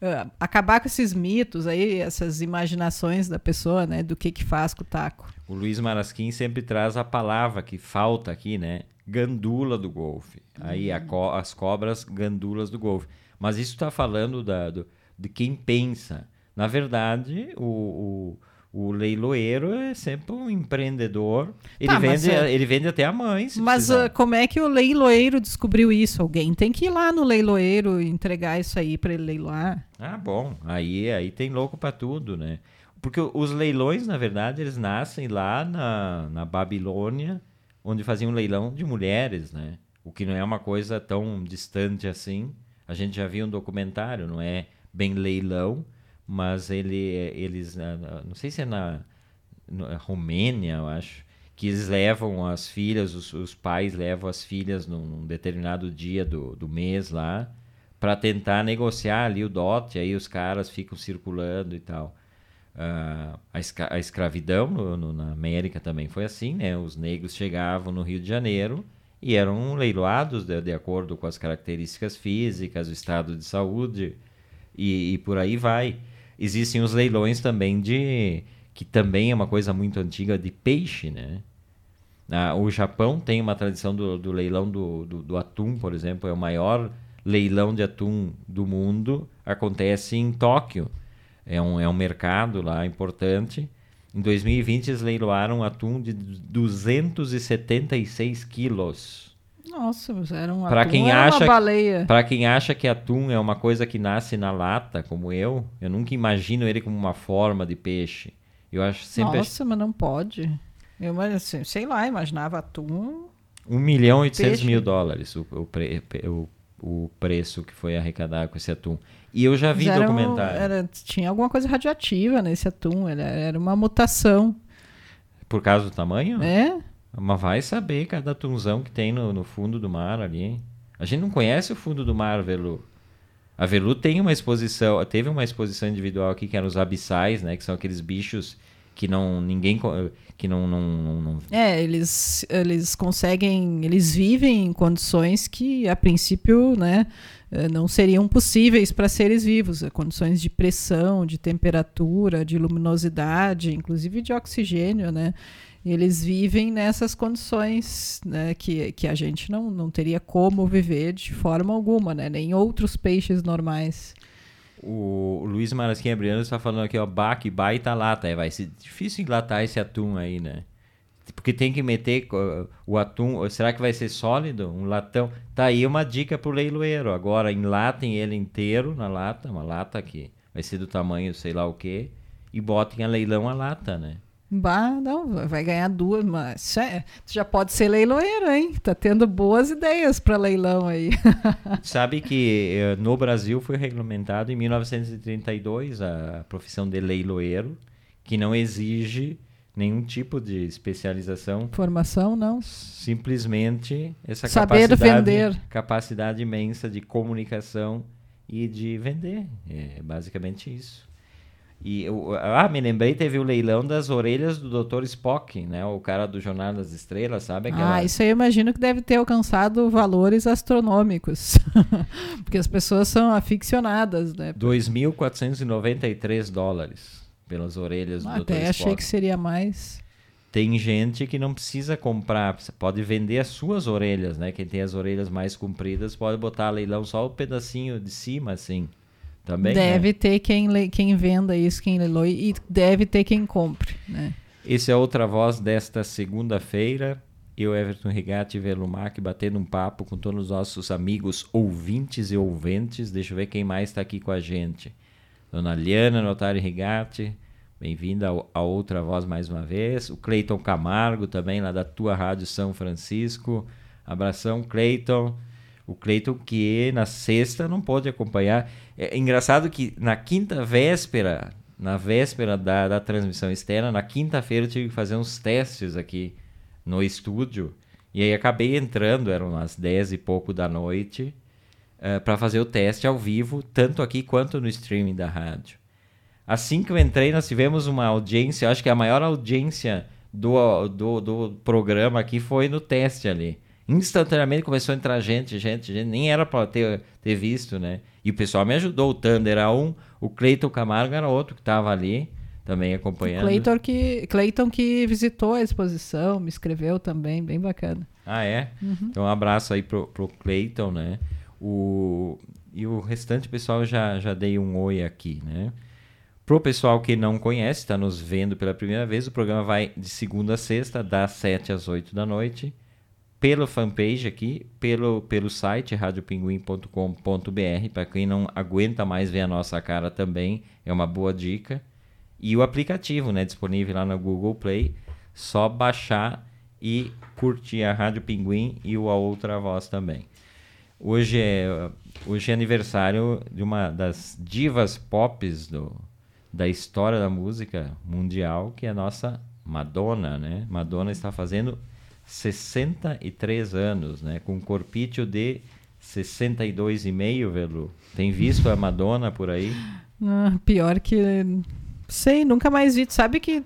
[0.01, 4.73] ah, acabar com esses mitos aí, essas imaginações da pessoa, né, do que que faz
[4.75, 5.33] com o taco.
[5.47, 8.81] O Luiz Marasquim sempre traz a palavra que falta aqui, né?
[9.07, 10.41] Gandula do golfe.
[10.61, 13.07] Aí a co- as cobras gandulas do golfe.
[13.39, 14.87] Mas isso está falando da, do-
[15.18, 16.27] de quem pensa.
[16.57, 18.39] Na verdade, o, o,
[18.73, 21.53] o leiloeiro é sempre um empreendedor.
[21.79, 24.66] Ele, Tá, vende, é- ele vende até a mãe, Mas ah, como é que o
[24.68, 26.23] leiloeiro descobriu isso?
[26.23, 29.87] Alguém tem que ir lá no leiloeiro e entregar isso aí para ele leiloar.
[29.99, 30.57] Ah, bom.
[30.64, 32.61] Aí, aí tem louco pra tudo, né?
[33.03, 37.43] Porque os leilões, na verdade, eles nascem lá na, na Babilônia,
[37.85, 39.75] onde faziam leilão de mulheres, né?
[40.05, 42.53] O que não é uma coisa tão distante assim.
[42.89, 45.85] A gente já viu um documentário, não é bem leilão,
[46.27, 49.01] mas ele, eles, na- na- não sei se é na,
[49.68, 51.25] na Romênia, eu acho,
[51.57, 56.57] que eles levam as filhas, os, os pais levam as filhas num, determinado dia do,
[56.57, 57.51] do mês lá,
[58.01, 62.16] para tentar negociar ali o dote, aí os caras ficam circulando e tal.
[62.75, 66.77] Ah, a, a escravidão no- no- na América também foi assim, né?
[66.77, 68.85] Os negros chegavam no Rio de Janeiro
[69.20, 74.16] e eram leiloados de, de acordo com as características físicas, o estado de saúde
[74.77, 75.99] e, e por aí vai.
[76.45, 78.43] Existem os leilões também de
[78.74, 81.40] que também é uma coisa muito antiga de peixe, né?
[82.28, 86.28] Ah, o Japão tem uma tradição do, do leilão do, do, do atum, por exemplo,
[86.28, 86.90] é o maior
[87.24, 90.90] leilão de atum do mundo, acontece em Tóquio.
[91.47, 93.70] É um, é um mercado lá importante.
[94.12, 99.32] Em 2020 eles leiloaram atum de 276 quilos.
[99.69, 102.05] Nossa, era um Pra atum, quem acha- uma baleia.
[102.07, 105.89] Para quem acha que atum é uma coisa que nasce na lata, como eu, eu
[105.89, 108.33] nunca imagino ele como uma forma de peixe.
[108.73, 110.51] Eu acho sempre Nossa, mas não pode.
[111.01, 113.27] Eu, assim, sei lá, imaginava atum.
[113.69, 114.67] 1 milhão e 800 Peixe.
[114.67, 116.49] mil dólares o, o, pre- o,
[116.81, 118.99] o preço que foi arrecadado com esse atum.
[119.33, 120.61] E eu já vi mas era um- documentário.
[120.61, 123.09] era- tinha alguma coisa radioativa nesse atum.
[123.09, 124.55] Era, era uma mutação.
[125.49, 126.43] Por causa do tamanho?
[126.43, 126.79] É?
[127.17, 130.59] Mas vai saber cada tunzão que tem no, no fundo do mar ali.
[130.99, 132.85] A gente não conhece o fundo do mar, Velu.
[133.57, 137.57] A Velu tem uma exposição, teve uma exposição individual aqui que eram os abissais, né?
[137.57, 138.57] Que são aqueles bichos
[138.95, 139.81] que não ninguém
[140.37, 145.97] que não não, não, não- É, eles, eles conseguem, eles vivem em condições que, a
[145.97, 147.07] princípio, né,
[147.51, 153.75] eh, não seriam possíveis para seres vivos, eh, condições de pressão, de temperatura, de luminosidade,
[153.75, 155.33] inclusive de oxigênio, né?
[155.85, 161.35] Eles vivem nessas condições né, que, que a gente não, não teria como viver de
[161.35, 162.28] forma alguma, né?
[162.28, 164.14] Nem outros peixes normais.
[164.80, 168.28] o Luiz Marasquinha Briano está falando aqui, ó, bah, que baita lata.
[168.28, 170.64] É, vai ser difícil enlatar esse atum aí, né?
[171.35, 172.28] Porque tem que meter
[172.87, 173.49] o atum.
[173.49, 174.68] Será que vai ser sólido?
[174.70, 175.33] Um latão?
[175.55, 177.12] Tá aí uma dica pro leiloeiro.
[177.12, 181.66] Agora, enlatem ele inteiro na lata, uma lata que vai ser do tamanho sei lá
[181.66, 182.11] o quê,
[182.53, 184.18] e botem a leilão a lata, né?
[184.55, 188.74] Bah, não, vai ganhar duas, mas é- já pode ser leiloeiro, hein?
[188.82, 191.09] Tá tendo boas ideias para leilão aí.
[191.82, 197.78] Sabe que eh, no Brasil foi regulamentado em 1932 a profissão de leiloeiro,
[198.22, 199.38] que não exige
[199.74, 202.61] nenhum tipo de especialização, Formação, não.
[202.61, 205.61] simplesmente essa Saber capacidade, vender.
[205.70, 208.05] capacidade imensa de comunicação
[208.46, 209.46] e de vender.
[209.68, 211.11] É basicamente isso.
[211.85, 215.03] E eu, ah, me lembrei, teve o leilão das orelhas do Dr.
[215.03, 215.85] Spock, né?
[215.85, 217.70] O cara do Jornal das Estrelas, sabe?
[217.70, 217.97] Aquela...
[217.97, 221.59] Ah, isso aí eu imagino que deve ter alcançado valores astronômicos.
[222.45, 224.53] Porque as pessoas são aficionadas, né?
[224.53, 228.43] 2.493 dólares pelas orelhas do Dr.
[228.43, 228.97] Até achei Spock.
[228.97, 230.01] que seria mais.
[230.53, 234.53] Tem gente que não precisa comprar, você pode vender as suas orelhas, né?
[234.53, 238.89] Quem tem as orelhas mais compridas pode botar leilão só o pedacinho de cima, assim.
[239.45, 239.93] Também, né?
[239.93, 244.32] deve ter quem, le- quem venda isso, quem leiloe, e deve ter quem compre, né?
[244.64, 247.22] Esse é outra voz desta segunda-feira.
[247.57, 252.36] Eu, Everton Rigatti e Velumac, batendo um papo com todos os nossos amigos ouvintes e
[252.36, 253.11] ouventes.
[253.11, 254.95] Deixa eu ver quem mais está aqui com a gente.
[255.51, 257.36] Dona Liana Notari Rigatti,
[257.78, 260.09] bem-vinda a outra voz mais uma vez.
[260.09, 263.66] O Cleiton Camargo, também lá da tua Rádio São Francisco.
[264.07, 265.36] Abração, Cleiton.
[265.93, 268.70] O Cleiton que na sexta não pôde acompanhar.
[268.97, 274.70] É engraçado que na quinta véspera, na véspera da, da transmissão externa, na quinta-feira eu
[274.70, 276.34] tive que fazer uns testes aqui
[276.84, 277.74] no estúdio.
[278.14, 281.34] E aí acabei entrando, eram umas 10 e pouco da noite,
[282.24, 285.78] para fazer o teste ao vivo, tanto aqui quanto no streaming da rádio.
[286.47, 291.20] Assim que eu entrei, nós tivemos uma audiência, acho que a maior audiência do, do,
[291.20, 293.59] do programa aqui foi no teste ali.
[293.97, 298.01] Instantaneamente começou a entrar gente, gente, gente, nem era para ter, ter visto, né?
[298.24, 299.11] E o pessoal me ajudou.
[299.11, 302.28] O Thunder era um, o Cleiton Camargo era outro que estava ali,
[302.64, 303.43] também acompanhando.
[303.43, 308.07] Cleiton que, Cleiton que visitou a exposição, me escreveu também, bem bacana.
[308.24, 308.70] Ah, é?
[308.82, 311.18] Então, um abraço aí pro, pro Cleiton, né?
[311.61, 312.38] O,
[312.72, 315.72] e o restante pessoal já, já dei um oi aqui, né?
[316.45, 320.09] Pro pessoal que não conhece, está nos vendo pela primeira vez, o programa vai de
[320.09, 322.74] segunda a sexta, das 7 às 8 da noite,
[323.43, 329.82] pelo fanpage aqui, pelo, pelo site radiopinguim.com.br, para quem não aguenta mais ver a nossa
[329.82, 331.82] cara também, é uma boa dica.
[332.38, 334.95] E o aplicativo, né, disponível lá no Google Play,
[335.34, 336.49] só baixar
[336.80, 340.28] e curtir a Rádio Pinguim e o A Outra Voz também.
[341.01, 341.90] Hoje é,
[342.24, 345.93] hoje é aniversário de uma das divas pop do,
[346.53, 350.64] da história da música mundial, que é a nossa Madonna, né?
[350.70, 351.76] Madonna está fazendo
[352.33, 354.41] 63 anos, né?
[354.41, 355.61] Com um corpício de
[356.03, 357.91] 62,5, Velu.
[358.16, 359.72] Tem visto a Madonna por aí?
[360.22, 361.18] Ah, pior que.
[362.09, 363.07] Sei, nunca mais vi.
[363.09, 363.62] Sabe que,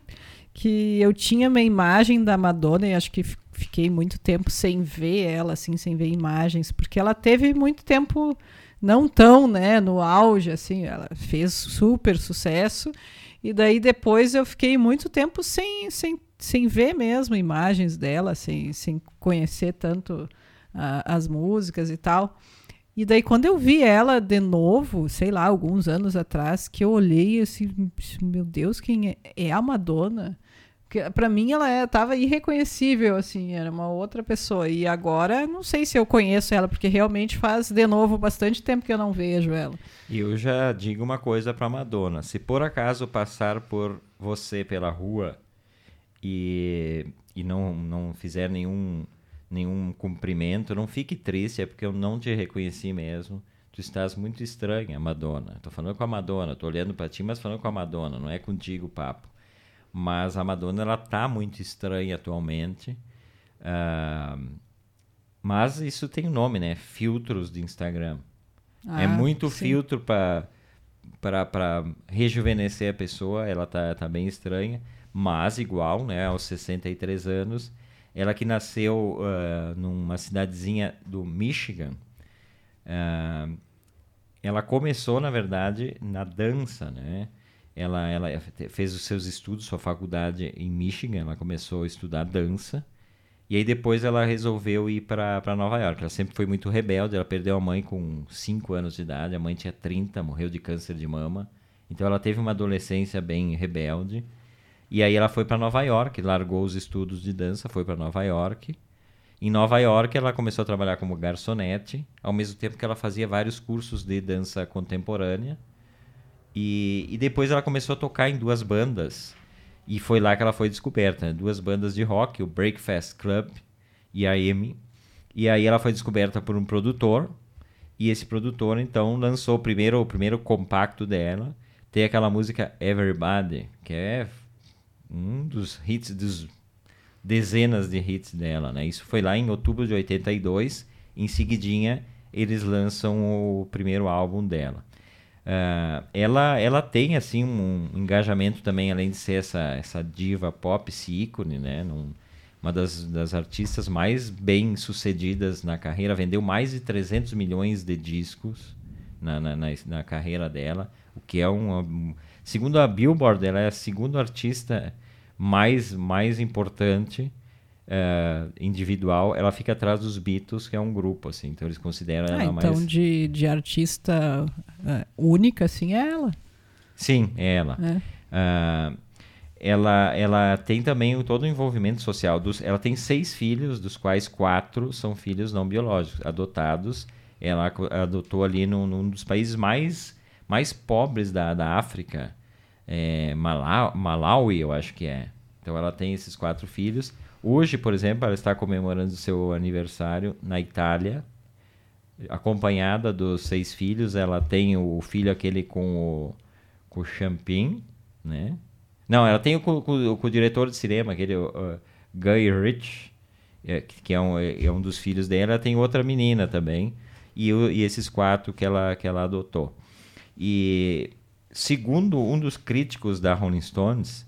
[0.52, 4.82] que eu tinha minha imagem da Madonna e acho que fi- fiquei muito tempo sem
[4.82, 8.36] ver ela, assim, sem ver imagens, porque ela teve muito tempo
[8.82, 12.92] não tão, né, no auge, assim, ela fez super sucesso.
[13.42, 18.72] E daí depois eu fiquei muito tempo sem, sem, sem ver mesmo imagens dela, sem,
[18.72, 20.28] sem conhecer tanto
[20.74, 22.38] ah, as músicas e tal.
[22.96, 26.90] E daí, quando eu vi ela de novo, sei lá, alguns anos atrás, que eu
[26.90, 27.70] olhei assim,
[28.22, 29.16] meu Deus, quem é?
[29.36, 30.38] É a Madonna?
[31.14, 34.66] Pra mim ela é, tava irreconhecível, assim, era uma outra pessoa.
[34.68, 38.86] E agora, não sei se eu conheço ela, porque realmente faz de novo bastante tempo
[38.86, 39.74] que eu não vejo ela.
[40.08, 44.88] E eu já digo uma coisa para Madonna: se por acaso passar por você pela
[44.88, 45.36] rua
[46.26, 49.04] e, e não, não fizer nenhum,
[49.50, 53.42] nenhum cumprimento, não fique triste, é porque eu não te reconheci mesmo.
[53.72, 55.58] Tu estás muito estranha, Madonna.
[55.62, 58.30] Tô falando com a Madonna, tô olhando para ti, mas falando com a Madonna, não
[58.30, 59.28] é contigo o papo.
[59.92, 62.96] Mas a Madonna ela tá muito estranha atualmente.
[63.60, 64.38] Ah,
[65.42, 66.74] mas isso tem um nome, né?
[66.74, 68.18] Filtros de Instagram.
[68.94, 69.56] é Ah, muito sim.
[69.60, 70.48] filtro para
[71.20, 74.80] para rejuvenescer a pessoa, ela tá, tá bem estranha,
[75.18, 77.72] mas igual, né, aos 63 anos,
[78.14, 81.92] ela que nasceu ah, numa cidadezinha do Michigan,
[82.84, 83.48] ah,
[84.42, 87.28] ela começou, na verdade, na dança, né?
[87.74, 92.84] Ela, ela fez os seus estudos, sua faculdade em Michigan, ela começou a estudar dança,
[93.48, 96.00] e aí depois ela resolveu ir para Nova York.
[96.02, 99.38] Ela sempre foi muito rebelde, ela perdeu a mãe com 5 anos de idade, a
[99.38, 101.50] mãe tinha 30, morreu de câncer de mama.
[101.90, 104.22] Então ela teve uma adolescência bem rebelde.
[104.90, 108.22] E aí ela foi para Nova York, largou os estudos de dança, foi para Nova
[108.22, 108.74] York.
[109.40, 113.26] Em Nova York ela começou a trabalhar como garçonete, ao mesmo tempo que ela fazia
[113.26, 115.58] vários cursos de dança contemporânea.
[116.54, 119.34] E, e depois ela começou a tocar em duas bandas.
[119.86, 121.26] E foi lá que ela foi descoberta.
[121.26, 121.32] né?
[121.32, 123.48] Duas bandas de rock, o Breakfast Club
[124.14, 124.76] e a Amy.
[125.34, 127.30] E aí ela foi descoberta por um produtor.
[127.98, 131.54] E esse produtor, então, lançou primeiro o primeiro compacto dela.
[131.90, 134.26] Tem aquela música Everybody, que é
[135.10, 136.46] um dos hits, dos
[137.22, 138.86] dezenas de hits dela, né?
[138.86, 140.86] Isso foi lá em outubro de 82.
[141.16, 143.16] Em seguidinha, eles lançam
[143.60, 144.84] o primeiro álbum dela.
[145.44, 150.90] Ah, ela, ela tem assim um engajamento também, além de ser essa, essa diva pop,
[150.90, 151.84] esse ícone, né?
[151.84, 152.12] Num-
[152.62, 157.96] uma das, das artistas mais bem sucedidas na carreira, vendeu mais de 300 milhões de
[157.96, 158.74] discos
[159.22, 162.14] na, na, na, na carreira dela, o que é um, um-
[162.46, 164.94] segundo a Billboard, ela é a segunda artista
[165.36, 167.30] mais mais importante
[167.88, 169.34] eh, individual.
[169.36, 172.44] Ela fica atrás dos Beatles, que é um grupo assim, então eles consideram Ah, ela
[172.44, 174.46] então mais de, de artista
[174.86, 176.30] é, única, assim, é ela.
[176.94, 177.76] Sim, é ela.
[177.78, 178.00] né?
[178.32, 178.92] Ah,
[179.58, 182.38] ela, ela tem também todo o envolvimento social.
[182.38, 187.06] Dos, ela tem seis filhos, dos quais quatro são filhos não biológicos, adotados.
[187.40, 190.16] Ela adotou ali num, num dos países mais,
[190.48, 192.34] mais pobres da, da África,
[192.86, 195.28] é, Malawi, eu acho que é.
[195.60, 197.12] Então ela tem esses quatro filhos.
[197.42, 201.24] Hoje, por exemplo, ela está comemorando o seu aniversário na Itália,
[202.28, 204.14] acompanhada dos seis filhos.
[204.14, 206.34] Ela tem o filho aquele com o,
[206.88, 207.82] com o Champin,
[208.24, 208.56] né?
[209.08, 211.78] Não, ela tem o com, com- o diretor de cinema, aquele uh,
[212.12, 213.12] Guy Ritchie,
[213.64, 215.52] é, que é um, é um dos filhos dela.
[215.52, 216.94] Ela tem outra menina também.
[217.34, 219.76] E, e esses quatro que ela, que ela adotou.
[220.36, 221.10] E
[221.50, 224.26] segundo um dos críticos da Rolling Stones,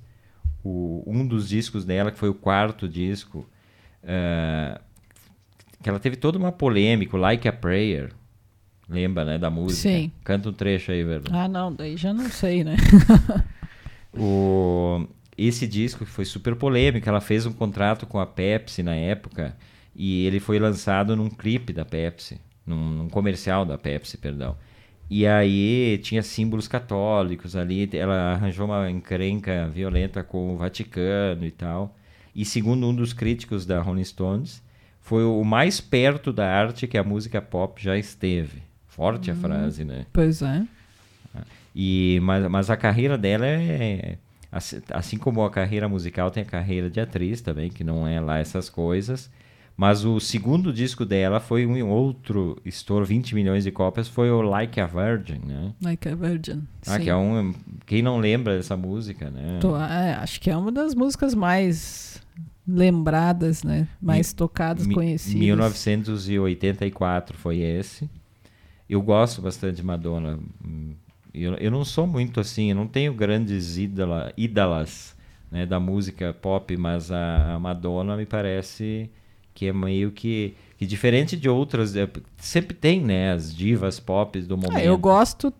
[0.64, 3.46] o- um dos discos dela, que foi o quarto disco,
[4.02, 4.80] eh,
[5.82, 8.12] que ela teve toda uma polêmica, Like a Prayer.
[8.88, 9.82] Lembra, né, da música?
[9.82, 10.11] Sim.
[10.24, 11.30] Canta um trecho aí, Verda.
[11.32, 12.76] Ah, não, daí já não sei, né?
[14.20, 15.06] O,
[15.36, 19.56] esse disco que foi super polêmico, ela fez um contrato com a Pepsi na época
[19.94, 24.56] e ele foi lançado num clipe da Pepsi, num, num comercial da Pepsi, perdão.
[25.11, 31.50] E aí tinha símbolos católicos ali, ela arranjou uma encrenca violenta com o Vaticano e
[31.50, 31.96] tal.
[32.34, 34.62] E segundo um dos críticos da Rolling Stones,
[35.00, 38.62] foi o mais perto da arte que a música pop já esteve.
[38.86, 40.04] Forte a frase, né?
[40.12, 40.66] Pois é.
[41.74, 44.18] E, mas, mas a carreira dela é.
[44.50, 48.20] Assim, assim como a carreira musical, tem a carreira de atriz também, que não é
[48.20, 49.30] lá essas coisas.
[49.81, 54.43] Mas o segundo disco dela foi um outro estouro, 20 milhões de cópias, foi o
[54.43, 55.72] Like a Virgin, né?
[55.81, 56.64] Like a Virgin.
[56.85, 57.05] Ah, sim.
[57.05, 57.55] que é um.
[57.87, 59.59] Quem não lembra dessa música, né?
[59.61, 62.20] Tô- é, acho que é uma das músicas mais
[62.66, 63.87] lembradas, né?
[64.03, 65.41] Mais tocadas, Mi- conhecidas.
[65.41, 68.11] 1984 foi esse.
[68.91, 70.41] Eu gosto bastante de Madonna.
[71.33, 75.14] Eu, eu não sou muito assim, eu não tenho grandes ídola, ídolas
[75.53, 79.09] né, da música pop, mas a, a Madonna me parece
[79.59, 81.96] que é meio que, que diferente de outras.
[81.96, 84.76] é, sempre tem, né, as divas pop do momento.
[84.76, 85.52] Ah, eu gosto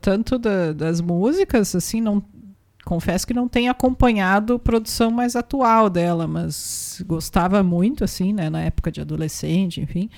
[0.00, 2.22] tanto da- das músicas, assim, não
[2.84, 8.60] confesso que não tenho acompanhado produção mais atual dela, mas gostava muito, assim, né, na
[8.62, 10.08] época de adolescente, enfim.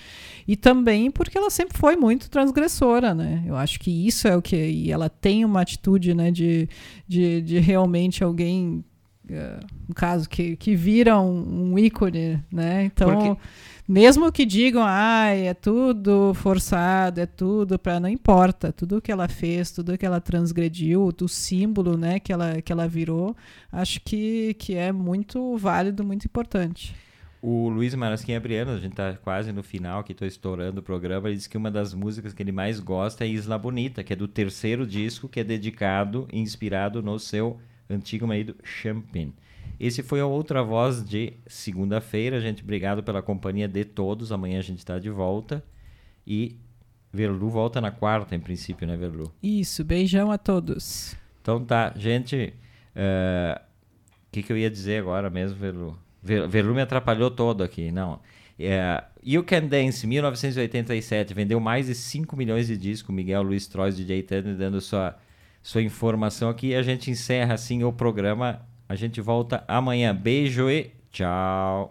[0.46, 3.42] E também porque ela sempre foi muito transgressora, né?
[3.46, 4.56] Eu acho que isso é o que.
[4.56, 6.68] E ela tem uma atitude, né, de,
[7.08, 8.84] de, de realmente alguém.
[9.32, 12.84] Uh, no caso, que, que vira um, um ícone, né?
[12.84, 13.40] Então, Porque-
[13.88, 19.28] mesmo que digam, ai, é tudo forçado, é tudo para não importa, tudo que ela
[19.28, 23.36] fez, tudo que ela transgrediu, do símbolo, né, que ela que ela virou,
[23.70, 26.94] acho que que é muito válido, muito importante.
[27.44, 31.26] O Luiz Marasquim Abriano, a gente tá quase no final, que tô estourando o programa,
[31.28, 34.16] ele disse que uma das músicas que ele mais gosta é Isla Bonita, que é
[34.16, 37.58] do terceiro disco, que é dedicado e inspirado no seu
[37.88, 39.34] antigo marido Champagne.
[39.78, 42.40] Esse foi a outra voz de segunda-feira.
[42.40, 44.30] Gente, obrigado pela companhia de todos.
[44.32, 45.64] Amanhã a gente está de volta.
[46.26, 46.56] E
[47.12, 49.32] Verlu volta na quarta, em princípio, né, Verlu?
[49.42, 51.16] Isso, beijão a todos.
[51.40, 52.54] Então tá, gente.
[52.94, 55.98] O que, que eu ia dizer agora mesmo, Verlu?
[56.22, 57.90] Ver- Verlu me atrapalhou todo aqui.
[57.90, 58.20] Não.
[58.58, 63.14] É, you Can Dance, 1987, vendeu mais de 5 milhões de discos.
[63.14, 65.16] Miguel Luiz Trois, DJ Tânia, dando sua,
[65.62, 66.68] sua informação aqui.
[66.68, 68.60] E a gente encerra assim o programa.
[68.88, 70.14] A gente volta amanhã.
[70.14, 71.80] Beijo e tchau.